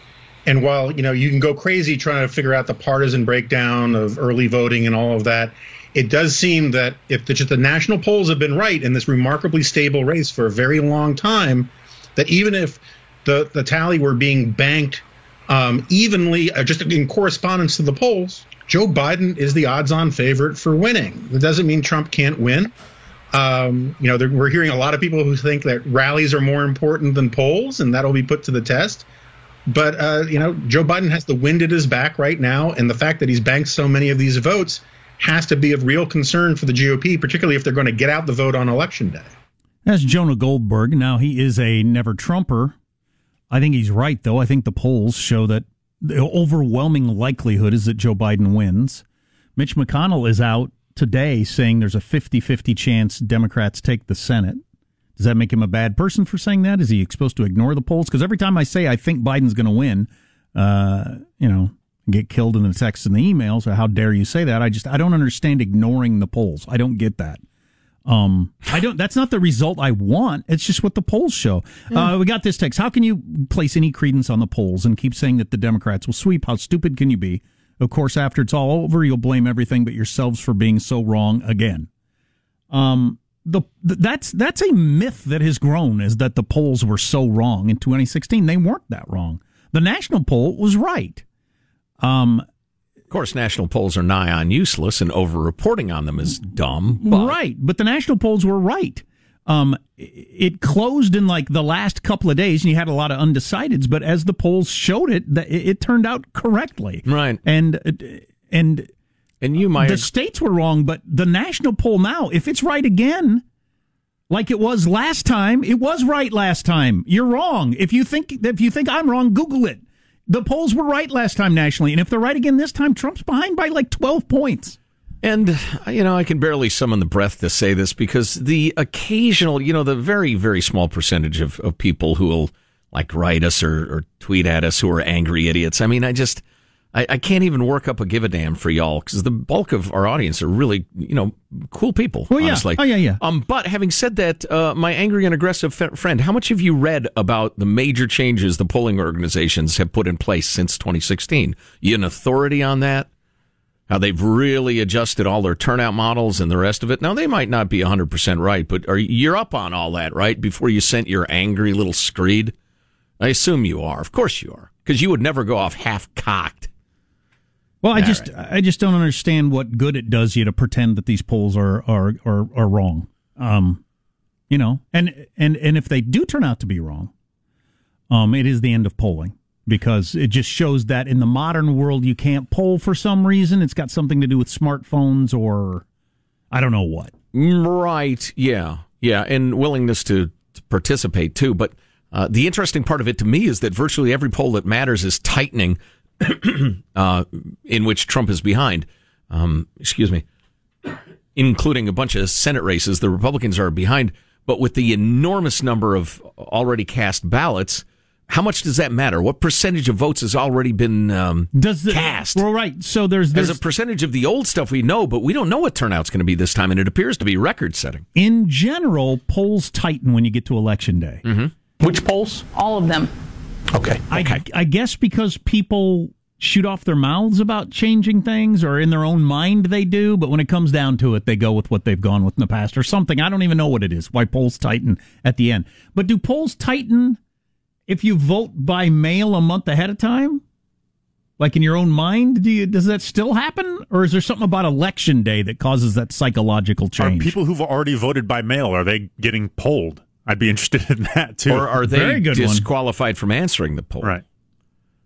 And 0.46 0.62
while, 0.62 0.90
you 0.90 1.02
know, 1.02 1.12
you 1.12 1.28
can 1.28 1.40
go 1.40 1.52
crazy 1.52 1.98
trying 1.98 2.26
to 2.26 2.32
figure 2.32 2.54
out 2.54 2.66
the 2.66 2.72
partisan 2.72 3.26
breakdown 3.26 3.94
of 3.94 4.18
early 4.18 4.46
voting 4.46 4.86
and 4.86 4.96
all 4.96 5.14
of 5.14 5.24
that, 5.24 5.52
it 5.92 6.08
does 6.08 6.34
seem 6.34 6.70
that 6.70 6.94
if 7.10 7.26
the, 7.26 7.34
the 7.34 7.58
national 7.58 7.98
polls 7.98 8.30
have 8.30 8.38
been 8.38 8.56
right 8.56 8.82
in 8.82 8.94
this 8.94 9.08
remarkably 9.08 9.62
stable 9.62 10.06
race 10.06 10.30
for 10.30 10.46
a 10.46 10.50
very 10.50 10.80
long 10.80 11.14
time, 11.16 11.68
that 12.14 12.30
even 12.30 12.54
if 12.54 12.78
the, 13.26 13.50
the 13.52 13.62
tally 13.62 13.98
were 13.98 14.14
being 14.14 14.52
banked 14.52 15.02
um, 15.50 15.86
evenly, 15.90 16.50
uh, 16.50 16.64
just 16.64 16.80
in 16.80 17.08
correspondence 17.08 17.76
to 17.76 17.82
the 17.82 17.92
polls, 17.92 18.46
Joe 18.66 18.86
Biden 18.86 19.36
is 19.38 19.54
the 19.54 19.66
odds-on 19.66 20.10
favorite 20.10 20.56
for 20.58 20.74
winning. 20.74 21.28
That 21.30 21.40
doesn't 21.40 21.66
mean 21.66 21.82
Trump 21.82 22.10
can't 22.10 22.38
win. 22.40 22.72
Um, 23.32 23.96
you 24.00 24.08
know, 24.08 24.28
we're 24.28 24.48
hearing 24.48 24.70
a 24.70 24.76
lot 24.76 24.94
of 24.94 25.00
people 25.00 25.22
who 25.22 25.36
think 25.36 25.64
that 25.64 25.84
rallies 25.86 26.32
are 26.32 26.40
more 26.40 26.64
important 26.64 27.14
than 27.14 27.30
polls, 27.30 27.80
and 27.80 27.94
that'll 27.94 28.12
be 28.12 28.22
put 28.22 28.42
to 28.44 28.50
the 28.50 28.60
test. 28.60 29.04
But 29.66 30.00
uh, 30.00 30.24
you 30.28 30.38
know, 30.38 30.54
Joe 30.68 30.84
Biden 30.84 31.10
has 31.10 31.24
the 31.24 31.34
wind 31.34 31.62
at 31.62 31.70
his 31.70 31.86
back 31.86 32.18
right 32.18 32.38
now, 32.38 32.70
and 32.72 32.88
the 32.88 32.94
fact 32.94 33.20
that 33.20 33.28
he's 33.28 33.40
banked 33.40 33.68
so 33.68 33.88
many 33.88 34.10
of 34.10 34.18
these 34.18 34.36
votes 34.36 34.80
has 35.18 35.46
to 35.46 35.56
be 35.56 35.72
of 35.72 35.84
real 35.84 36.06
concern 36.06 36.56
for 36.56 36.66
the 36.66 36.72
GOP, 36.72 37.20
particularly 37.20 37.56
if 37.56 37.64
they're 37.64 37.72
going 37.72 37.86
to 37.86 37.92
get 37.92 38.10
out 38.10 38.26
the 38.26 38.32
vote 38.32 38.54
on 38.54 38.68
election 38.68 39.10
day. 39.10 39.22
That's 39.84 40.02
Jonah 40.02 40.36
Goldberg. 40.36 40.96
Now, 40.96 41.18
he 41.18 41.40
is 41.40 41.58
a 41.58 41.82
never 41.82 42.14
Trumper. 42.14 42.74
I 43.50 43.60
think 43.60 43.74
he's 43.74 43.90
right, 43.90 44.22
though. 44.22 44.38
I 44.38 44.46
think 44.46 44.64
the 44.64 44.72
polls 44.72 45.16
show 45.16 45.46
that 45.46 45.64
the 46.00 46.18
overwhelming 46.18 47.08
likelihood 47.08 47.72
is 47.72 47.86
that 47.86 47.94
Joe 47.94 48.14
Biden 48.14 48.54
wins. 48.54 49.04
Mitch 49.56 49.76
McConnell 49.76 50.28
is 50.28 50.40
out 50.40 50.70
today 50.94 51.44
saying 51.44 51.80
there's 51.80 51.94
a 51.94 52.00
50 52.00 52.40
50 52.40 52.74
chance 52.74 53.18
Democrats 53.18 53.80
take 53.80 54.06
the 54.06 54.14
Senate. 54.14 54.56
Does 55.16 55.24
that 55.24 55.36
make 55.36 55.52
him 55.52 55.62
a 55.62 55.66
bad 55.68 55.96
person 55.96 56.24
for 56.24 56.36
saying 56.36 56.62
that? 56.62 56.80
Is 56.80 56.90
he 56.90 57.06
supposed 57.10 57.36
to 57.38 57.44
ignore 57.44 57.74
the 57.74 57.82
polls? 57.82 58.06
Because 58.06 58.22
every 58.22 58.36
time 58.36 58.58
I 58.58 58.64
say 58.64 58.86
I 58.86 58.96
think 58.96 59.24
Biden's 59.24 59.54
going 59.54 59.66
to 59.66 59.72
win, 59.72 60.08
uh, 60.54 61.16
you 61.38 61.48
know, 61.48 61.70
get 62.10 62.28
killed 62.28 62.56
in 62.56 62.62
the 62.62 62.74
texts 62.74 63.06
and 63.06 63.16
the 63.16 63.32
emails, 63.32 63.66
or 63.66 63.74
how 63.74 63.86
dare 63.86 64.12
you 64.12 64.24
say 64.24 64.44
that? 64.44 64.60
I 64.60 64.68
just 64.68 64.86
I 64.86 64.96
don't 64.96 65.14
understand 65.14 65.62
ignoring 65.62 66.20
the 66.20 66.26
polls. 66.26 66.66
I 66.68 66.76
don't 66.76 66.98
get 66.98 67.16
that. 67.18 67.40
Um, 68.06 68.54
I 68.72 68.78
don't. 68.78 68.96
That's 68.96 69.16
not 69.16 69.30
the 69.30 69.40
result 69.40 69.80
I 69.80 69.90
want. 69.90 70.44
It's 70.48 70.64
just 70.64 70.82
what 70.82 70.94
the 70.94 71.02
polls 71.02 71.34
show. 71.34 71.64
Uh, 71.92 72.16
we 72.18 72.24
got 72.24 72.44
this 72.44 72.56
text. 72.56 72.78
How 72.78 72.88
can 72.88 73.02
you 73.02 73.22
place 73.50 73.76
any 73.76 73.90
credence 73.90 74.30
on 74.30 74.38
the 74.38 74.46
polls 74.46 74.86
and 74.86 74.96
keep 74.96 75.14
saying 75.14 75.38
that 75.38 75.50
the 75.50 75.56
Democrats 75.56 76.06
will 76.06 76.14
sweep? 76.14 76.46
How 76.46 76.54
stupid 76.56 76.96
can 76.96 77.10
you 77.10 77.16
be? 77.16 77.42
Of 77.80 77.90
course, 77.90 78.16
after 78.16 78.42
it's 78.42 78.54
all 78.54 78.70
over, 78.84 79.04
you'll 79.04 79.16
blame 79.16 79.46
everything 79.46 79.84
but 79.84 79.92
yourselves 79.92 80.40
for 80.40 80.54
being 80.54 80.78
so 80.78 81.02
wrong 81.02 81.42
again. 81.42 81.88
Um, 82.70 83.18
the, 83.44 83.62
the 83.82 83.96
that's 83.96 84.32
that's 84.32 84.62
a 84.62 84.72
myth 84.72 85.24
that 85.24 85.40
has 85.40 85.58
grown 85.58 86.00
is 86.00 86.16
that 86.18 86.34
the 86.34 86.42
polls 86.42 86.84
were 86.84 86.98
so 86.98 87.26
wrong 87.26 87.70
in 87.70 87.76
2016. 87.76 88.46
They 88.46 88.56
weren't 88.56 88.88
that 88.88 89.04
wrong. 89.08 89.42
The 89.72 89.80
national 89.80 90.24
poll 90.24 90.56
was 90.56 90.76
right. 90.76 91.22
Um, 92.00 92.42
Of 93.06 93.10
course, 93.10 93.36
national 93.36 93.68
polls 93.68 93.96
are 93.96 94.02
nigh 94.02 94.32
on 94.32 94.50
useless, 94.50 95.00
and 95.00 95.12
over 95.12 95.38
reporting 95.38 95.92
on 95.92 96.06
them 96.06 96.18
is 96.18 96.40
dumb. 96.40 96.98
But 97.04 97.24
Right, 97.28 97.54
but 97.56 97.78
the 97.78 97.84
national 97.84 98.16
polls 98.16 98.44
were 98.44 98.58
right. 98.58 99.00
Um, 99.46 99.76
it 99.96 100.60
closed 100.60 101.14
in 101.14 101.28
like 101.28 101.48
the 101.48 101.62
last 101.62 102.02
couple 102.02 102.30
of 102.30 102.36
days, 102.36 102.64
and 102.64 102.70
you 102.70 102.74
had 102.74 102.88
a 102.88 102.92
lot 102.92 103.12
of 103.12 103.20
undecideds. 103.20 103.88
But 103.88 104.02
as 104.02 104.24
the 104.24 104.32
polls 104.32 104.68
showed 104.68 105.12
it, 105.12 105.22
it 105.36 105.80
turned 105.80 106.04
out 106.04 106.32
correctly. 106.32 107.04
Right, 107.06 107.38
and 107.46 107.80
and 108.50 108.90
and 109.40 109.56
you 109.56 109.68
might 109.68 109.86
the 109.86 109.98
states 109.98 110.40
were 110.40 110.50
wrong, 110.50 110.82
but 110.82 111.00
the 111.06 111.26
national 111.26 111.74
poll 111.74 112.00
now, 112.00 112.28
if 112.30 112.48
it's 112.48 112.64
right 112.64 112.84
again, 112.84 113.44
like 114.28 114.50
it 114.50 114.58
was 114.58 114.88
last 114.88 115.26
time, 115.26 115.62
it 115.62 115.78
was 115.78 116.02
right 116.02 116.32
last 116.32 116.66
time. 116.66 117.04
You're 117.06 117.26
wrong. 117.26 117.72
If 117.78 117.92
you 117.92 118.02
think 118.02 118.32
if 118.44 118.60
you 118.60 118.72
think 118.72 118.88
I'm 118.88 119.08
wrong, 119.08 119.32
Google 119.32 119.64
it. 119.64 119.78
The 120.28 120.42
polls 120.42 120.74
were 120.74 120.84
right 120.84 121.10
last 121.10 121.36
time 121.36 121.54
nationally, 121.54 121.92
and 121.92 122.00
if 122.00 122.10
they're 122.10 122.18
right 122.18 122.36
again 122.36 122.56
this 122.56 122.72
time, 122.72 122.94
Trump's 122.94 123.22
behind 123.22 123.56
by 123.56 123.68
like 123.68 123.90
12 123.90 124.28
points. 124.28 124.78
And, 125.22 125.50
uh, 125.86 125.90
you 125.90 126.04
know, 126.04 126.16
I 126.16 126.24
can 126.24 126.38
barely 126.38 126.68
summon 126.68 127.00
the 127.00 127.06
breath 127.06 127.40
to 127.40 127.50
say 127.50 127.74
this 127.74 127.92
because 127.92 128.34
the 128.34 128.72
occasional, 128.76 129.60
you 129.60 129.72
know, 129.72 129.82
the 129.82 129.96
very, 129.96 130.34
very 130.34 130.60
small 130.60 130.88
percentage 130.88 131.40
of, 131.40 131.58
of 131.60 131.78
people 131.78 132.16
who 132.16 132.26
will 132.26 132.50
like 132.92 133.14
write 133.14 133.42
us 133.42 133.62
or, 133.62 133.92
or 133.92 134.04
tweet 134.20 134.46
at 134.46 134.64
us 134.64 134.80
who 134.80 134.90
are 134.90 135.00
angry 135.00 135.48
idiots. 135.48 135.80
I 135.80 135.86
mean, 135.86 136.04
I 136.04 136.12
just, 136.12 136.42
I, 136.96 137.06
I 137.10 137.18
can't 137.18 137.44
even 137.44 137.66
work 137.66 137.88
up 137.88 138.00
a 138.00 138.06
give 138.06 138.24
a 138.24 138.28
damn 138.28 138.54
for 138.54 138.70
y'all 138.70 139.00
because 139.00 139.22
the 139.22 139.30
bulk 139.30 139.72
of 139.72 139.92
our 139.92 140.06
audience 140.06 140.40
are 140.40 140.48
really, 140.48 140.86
you 140.96 141.14
know, 141.14 141.34
cool 141.68 141.92
people. 141.92 142.26
Well, 142.30 142.40
yeah. 142.40 142.46
honestly. 142.46 142.74
Oh, 142.78 142.84
yeah, 142.84 142.96
yeah. 142.96 143.18
Um, 143.20 143.40
but 143.46 143.66
having 143.66 143.90
said 143.90 144.16
that, 144.16 144.50
uh, 144.50 144.74
my 144.74 144.94
angry 144.94 145.26
and 145.26 145.34
aggressive 145.34 145.78
f- 145.80 145.98
friend, 145.98 146.22
how 146.22 146.32
much 146.32 146.48
have 146.48 146.62
you 146.62 146.74
read 146.74 147.06
about 147.14 147.58
the 147.58 147.66
major 147.66 148.06
changes 148.06 148.56
the 148.56 148.64
polling 148.64 148.98
organizations 148.98 149.76
have 149.76 149.92
put 149.92 150.08
in 150.08 150.16
place 150.16 150.48
since 150.48 150.78
2016? 150.78 151.54
You 151.80 151.94
an 151.96 152.02
authority 152.02 152.62
on 152.62 152.80
that? 152.80 153.08
How 153.90 153.98
they've 153.98 154.20
really 154.20 154.80
adjusted 154.80 155.26
all 155.26 155.42
their 155.42 155.54
turnout 155.54 155.92
models 155.92 156.40
and 156.40 156.50
the 156.50 156.56
rest 156.56 156.82
of 156.82 156.90
it. 156.90 157.02
Now 157.02 157.12
they 157.12 157.26
might 157.26 157.50
not 157.50 157.68
be 157.68 157.80
100% 157.80 158.40
right, 158.40 158.66
but 158.66 158.88
are 158.88 158.96
you're 158.96 159.36
up 159.36 159.54
on 159.54 159.74
all 159.74 159.92
that, 159.92 160.14
right? 160.14 160.40
Before 160.40 160.70
you 160.70 160.80
sent 160.80 161.08
your 161.08 161.26
angry 161.28 161.74
little 161.74 161.92
screed? 161.92 162.54
I 163.20 163.28
assume 163.28 163.66
you 163.66 163.82
are. 163.82 164.00
Of 164.00 164.12
course 164.12 164.40
you 164.40 164.50
are. 164.52 164.72
Because 164.82 165.02
you 165.02 165.10
would 165.10 165.20
never 165.20 165.44
go 165.44 165.58
off 165.58 165.74
half 165.74 166.12
cocked. 166.14 166.68
Well, 167.82 167.92
I 167.92 168.00
All 168.00 168.06
just 168.06 168.30
I 168.34 168.60
just 168.60 168.80
don't 168.80 168.94
understand 168.94 169.52
what 169.52 169.78
good 169.78 169.96
it 169.96 170.10
does 170.10 170.36
you 170.36 170.44
to 170.44 170.52
pretend 170.52 170.96
that 170.96 171.06
these 171.06 171.22
polls 171.22 171.56
are 171.56 171.82
are 171.88 172.14
are, 172.24 172.48
are 172.54 172.68
wrong. 172.68 173.08
Um, 173.38 173.84
you 174.48 174.58
know, 174.58 174.80
and 174.92 175.26
and 175.36 175.56
and 175.56 175.76
if 175.76 175.88
they 175.88 176.00
do 176.00 176.24
turn 176.24 176.44
out 176.44 176.60
to 176.60 176.66
be 176.66 176.80
wrong, 176.80 177.12
um, 178.10 178.34
it 178.34 178.46
is 178.46 178.60
the 178.60 178.72
end 178.72 178.86
of 178.86 178.96
polling 178.96 179.36
because 179.68 180.14
it 180.14 180.28
just 180.28 180.48
shows 180.48 180.86
that 180.86 181.08
in 181.08 181.20
the 181.20 181.26
modern 181.26 181.76
world 181.76 182.04
you 182.04 182.14
can't 182.14 182.50
poll 182.50 182.78
for 182.78 182.94
some 182.94 183.26
reason. 183.26 183.62
It's 183.62 183.74
got 183.74 183.90
something 183.90 184.20
to 184.20 184.26
do 184.26 184.38
with 184.38 184.48
smartphones 184.48 185.36
or 185.36 185.86
I 186.50 186.60
don't 186.60 186.72
know 186.72 186.82
what. 186.82 187.10
Right. 187.32 188.32
Yeah. 188.36 188.78
Yeah. 189.00 189.24
And 189.26 189.58
willingness 189.58 190.04
to, 190.04 190.30
to 190.54 190.62
participate 190.64 191.34
too. 191.34 191.54
But 191.54 191.72
uh, 192.12 192.28
the 192.30 192.46
interesting 192.46 192.84
part 192.84 193.00
of 193.00 193.08
it 193.08 193.18
to 193.18 193.24
me 193.24 193.46
is 193.46 193.60
that 193.60 193.74
virtually 193.74 194.12
every 194.12 194.30
poll 194.30 194.52
that 194.52 194.64
matters 194.64 195.04
is 195.04 195.18
tightening, 195.18 195.78
uh, 196.96 197.24
in 197.64 197.84
which 197.84 198.06
Trump 198.06 198.30
is 198.30 198.40
behind. 198.40 198.86
Um, 199.30 199.68
excuse 199.80 200.10
me, 200.12 200.24
including 201.34 201.88
a 201.88 201.92
bunch 201.92 202.14
of 202.14 202.30
Senate 202.30 202.62
races. 202.62 203.00
The 203.00 203.10
Republicans 203.10 203.58
are 203.58 203.70
behind, 203.70 204.12
but 204.46 204.60
with 204.60 204.74
the 204.74 204.92
enormous 204.92 205.62
number 205.62 205.94
of 205.96 206.20
already 206.38 206.84
cast 206.84 207.28
ballots, 207.28 207.84
how 208.28 208.42
much 208.42 208.62
does 208.62 208.76
that 208.78 208.90
matter? 208.90 209.20
What 209.22 209.40
percentage 209.40 209.88
of 209.88 209.96
votes 209.96 210.20
has 210.20 210.34
already 210.34 210.72
been 210.72 211.10
um, 211.10 211.48
Does 211.58 211.82
the, 211.82 211.92
cast? 211.92 212.36
Well, 212.36 212.52
right. 212.52 212.82
So 212.82 213.06
there's 213.06 213.28
As 213.28 213.32
there's 213.34 213.50
a 213.50 213.54
percentage 213.60 214.02
of 214.02 214.12
the 214.12 214.26
old 214.26 214.46
stuff 214.46 214.70
we 214.70 214.82
know, 214.82 215.06
but 215.06 215.20
we 215.20 215.32
don't 215.32 215.48
know 215.48 215.58
what 215.58 215.74
turnout's 215.74 216.10
going 216.10 216.18
to 216.20 216.24
be 216.24 216.34
this 216.34 216.52
time, 216.54 216.70
and 216.70 216.80
it 216.80 216.88
appears 216.88 217.16
to 217.18 217.24
be 217.24 217.36
record 217.36 217.76
setting. 217.76 218.06
in 218.14 218.48
general 218.48 219.18
polls 219.28 219.70
tighten 219.70 220.12
when 220.12 220.24
you 220.24 220.30
get 220.30 220.44
to 220.46 220.56
election 220.56 220.98
day. 220.98 221.20
Which 221.80 222.04
polls? 222.04 222.44
All 222.54 222.78
of 222.78 222.88
them. 222.88 223.08
Okay. 223.74 224.00
I, 224.10 224.42
I 224.54 224.64
guess 224.64 224.96
because 224.96 225.36
people 225.38 226.10
shoot 226.38 226.66
off 226.66 226.84
their 226.84 226.96
mouths 226.96 227.40
about 227.40 227.70
changing 227.70 228.22
things 228.22 228.62
or 228.62 228.78
in 228.78 228.90
their 228.90 229.04
own 229.04 229.22
mind 229.22 229.66
they 229.66 229.84
do, 229.84 230.16
but 230.16 230.28
when 230.30 230.40
it 230.40 230.48
comes 230.48 230.70
down 230.70 230.98
to 230.98 231.14
it, 231.14 231.24
they 231.26 231.36
go 231.36 231.52
with 231.52 231.70
what 231.70 231.84
they've 231.84 232.00
gone 232.00 232.24
with 232.24 232.34
in 232.36 232.40
the 232.40 232.46
past 232.46 232.76
or 232.76 232.82
something. 232.82 233.20
I 233.20 233.28
don't 233.28 233.42
even 233.42 233.56
know 233.56 233.68
what 233.68 233.82
it 233.82 233.92
is, 233.92 234.12
why 234.12 234.24
polls 234.24 234.58
tighten 234.58 234.98
at 235.24 235.36
the 235.36 235.50
end. 235.50 235.64
But 235.94 236.06
do 236.06 236.18
polls 236.18 236.54
tighten 236.54 237.18
if 237.86 238.04
you 238.04 238.16
vote 238.16 238.50
by 238.54 238.90
mail 238.90 239.34
a 239.34 239.40
month 239.40 239.68
ahead 239.68 239.90
of 239.90 239.98
time? 239.98 240.42
Like 241.38 241.54
in 241.54 241.62
your 241.62 241.76
own 241.76 241.90
mind, 241.90 242.42
do 242.42 242.50
you, 242.50 242.66
does 242.66 242.86
that 242.86 243.02
still 243.02 243.34
happen? 243.34 243.84
Or 243.90 244.04
is 244.04 244.12
there 244.12 244.22
something 244.22 244.44
about 244.44 244.64
election 244.64 245.22
day 245.22 245.42
that 245.42 245.58
causes 245.58 245.94
that 245.94 246.10
psychological 246.10 246.88
change? 246.88 247.20
Are 247.20 247.24
people 247.24 247.44
who've 247.44 247.60
already 247.60 247.94
voted 247.94 248.26
by 248.26 248.40
mail 248.40 248.68
are 248.68 248.84
they 248.84 249.10
getting 249.20 249.50
polled? 249.50 250.02
I'd 250.26 250.38
be 250.38 250.50
interested 250.50 250.90
in 250.90 251.04
that 251.14 251.38
too. 251.38 251.52
Or 251.52 251.68
are 251.68 251.86
they 251.86 251.98
Very 251.98 252.20
good 252.20 252.38
one. 252.38 252.48
disqualified 252.48 253.16
from 253.16 253.30
answering 253.30 253.76
the 253.76 253.82
poll? 253.82 254.02
right? 254.02 254.24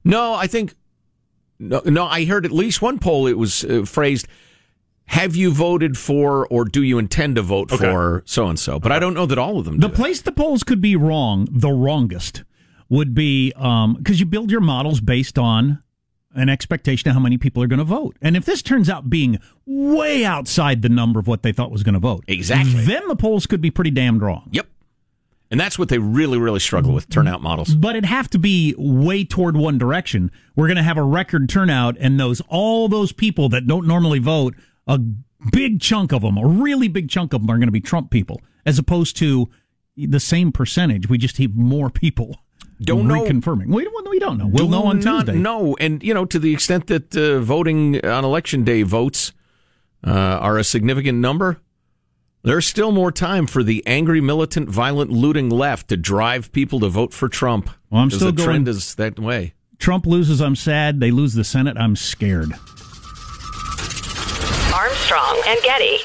No, 0.04 0.32
I 0.34 0.46
think 0.46 0.74
no. 1.58 1.82
No, 1.84 2.06
I 2.06 2.24
heard 2.24 2.44
at 2.46 2.52
least 2.52 2.80
one 2.80 2.98
poll. 2.98 3.26
It 3.26 3.36
was 3.36 3.64
uh, 3.64 3.84
phrased: 3.84 4.26
"Have 5.06 5.36
you 5.36 5.52
voted 5.52 5.98
for, 5.98 6.46
or 6.48 6.64
do 6.64 6.82
you 6.82 6.98
intend 6.98 7.36
to 7.36 7.42
vote 7.42 7.70
Okay. 7.70 7.84
for 7.84 8.22
so 8.24 8.48
and 8.48 8.58
so?" 8.58 8.78
But 8.80 8.92
I 8.92 8.98
don't 8.98 9.12
know 9.14 9.26
that 9.26 9.36
all 9.38 9.58
of 9.58 9.66
them. 9.66 9.78
The 9.78 9.88
do. 9.88 9.94
place 9.94 10.22
the 10.22 10.32
polls 10.32 10.62
could 10.62 10.80
be 10.80 10.96
wrong, 10.96 11.46
the 11.50 11.70
wrongest, 11.70 12.44
would 12.88 13.14
be 13.14 13.50
because 13.50 14.20
you 14.20 14.24
build 14.26 14.50
your 14.50 14.62
models 14.62 15.00
based 15.02 15.38
on 15.38 15.82
an 16.34 16.48
expectation 16.48 17.08
of 17.10 17.14
how 17.14 17.20
many 17.20 17.36
people 17.36 17.62
are 17.62 17.66
going 17.66 17.78
to 17.80 17.84
vote. 17.84 18.16
And 18.22 18.36
if 18.36 18.44
this 18.46 18.62
turns 18.62 18.88
out 18.88 19.10
being 19.10 19.38
way 19.66 20.24
outside 20.24 20.80
the 20.80 20.88
number 20.88 21.18
of 21.18 21.26
what 21.26 21.42
they 21.42 21.50
thought 21.52 21.72
was 21.72 21.82
going 21.82 21.94
to 21.94 21.98
vote, 22.00 22.24
Exactly. 22.28 22.84
then 22.84 23.06
the 23.08 23.16
polls 23.16 23.46
could 23.46 23.60
be 23.60 23.70
pretty 23.70 23.90
damned 23.90 24.22
wrong. 24.22 24.48
Yep. 24.52 24.66
And 25.50 25.58
that's 25.58 25.78
what 25.78 25.88
they 25.88 25.98
really, 25.98 26.38
really 26.38 26.60
struggle 26.60 26.92
with 26.92 27.08
turnout 27.08 27.42
models. 27.42 27.74
But 27.74 27.96
it'd 27.96 28.04
have 28.04 28.30
to 28.30 28.38
be 28.38 28.74
way 28.78 29.24
toward 29.24 29.56
one 29.56 29.78
direction. 29.78 30.30
We're 30.54 30.68
going 30.68 30.76
to 30.76 30.82
have 30.84 30.96
a 30.96 31.02
record 31.02 31.48
turnout, 31.48 31.96
and 31.98 32.20
those 32.20 32.40
all 32.48 32.88
those 32.88 33.10
people 33.12 33.48
that 33.48 33.66
don't 33.66 33.86
normally 33.86 34.20
vote, 34.20 34.54
a 34.86 35.00
big 35.50 35.80
chunk 35.80 36.12
of 36.12 36.22
them, 36.22 36.38
a 36.38 36.46
really 36.46 36.86
big 36.86 37.08
chunk 37.08 37.32
of 37.32 37.40
them, 37.42 37.50
are 37.50 37.56
going 37.58 37.66
to 37.68 37.72
be 37.72 37.80
Trump 37.80 38.10
people, 38.10 38.40
as 38.64 38.78
opposed 38.78 39.16
to 39.16 39.48
the 39.96 40.20
same 40.20 40.52
percentage. 40.52 41.08
We 41.08 41.18
just 41.18 41.38
have 41.38 41.54
more 41.56 41.90
people. 41.90 42.36
Don't 42.82 43.08
know. 43.08 43.24
reconfirming. 43.24 43.66
We 43.66 43.84
don't. 43.84 44.08
We 44.08 44.18
don't 44.18 44.38
know. 44.38 44.46
We'll 44.46 44.64
Do 44.64 44.70
know 44.70 44.84
on 44.84 45.00
Tuesday. 45.00 45.34
No, 45.34 45.76
And 45.78 46.02
you 46.02 46.14
know, 46.14 46.24
to 46.24 46.38
the 46.38 46.50
extent 46.54 46.86
that 46.86 47.14
uh, 47.14 47.38
voting 47.40 48.02
on 48.06 48.24
election 48.24 48.64
day 48.64 48.84
votes 48.84 49.34
uh, 50.02 50.10
are 50.10 50.56
a 50.56 50.64
significant 50.64 51.18
number, 51.18 51.60
there's 52.42 52.66
still 52.66 52.92
more 52.92 53.12
time 53.12 53.46
for 53.46 53.62
the 53.62 53.82
angry, 53.86 54.20
militant, 54.20 54.68
violent, 54.68 55.10
looting 55.10 55.48
left 55.50 55.88
to 55.88 55.96
drive 55.96 56.52
people 56.52 56.80
to 56.80 56.88
vote 56.88 57.12
for 57.12 57.28
Trump. 57.28 57.70
Well, 57.90 58.02
I'm 58.02 58.10
still 58.10 58.32
the 58.32 58.42
trend 58.42 58.66
going- 58.66 58.76
is 58.76 58.94
that 58.96 59.18
way. 59.18 59.54
Trump 59.78 60.06
loses. 60.06 60.40
I'm 60.40 60.56
sad. 60.56 61.00
They 61.00 61.10
lose 61.10 61.34
the 61.34 61.44
Senate. 61.44 61.76
I'm 61.78 61.96
scared. 61.96 62.52
Armstrong 64.74 65.42
and 65.46 65.58
Getty. 65.62 65.98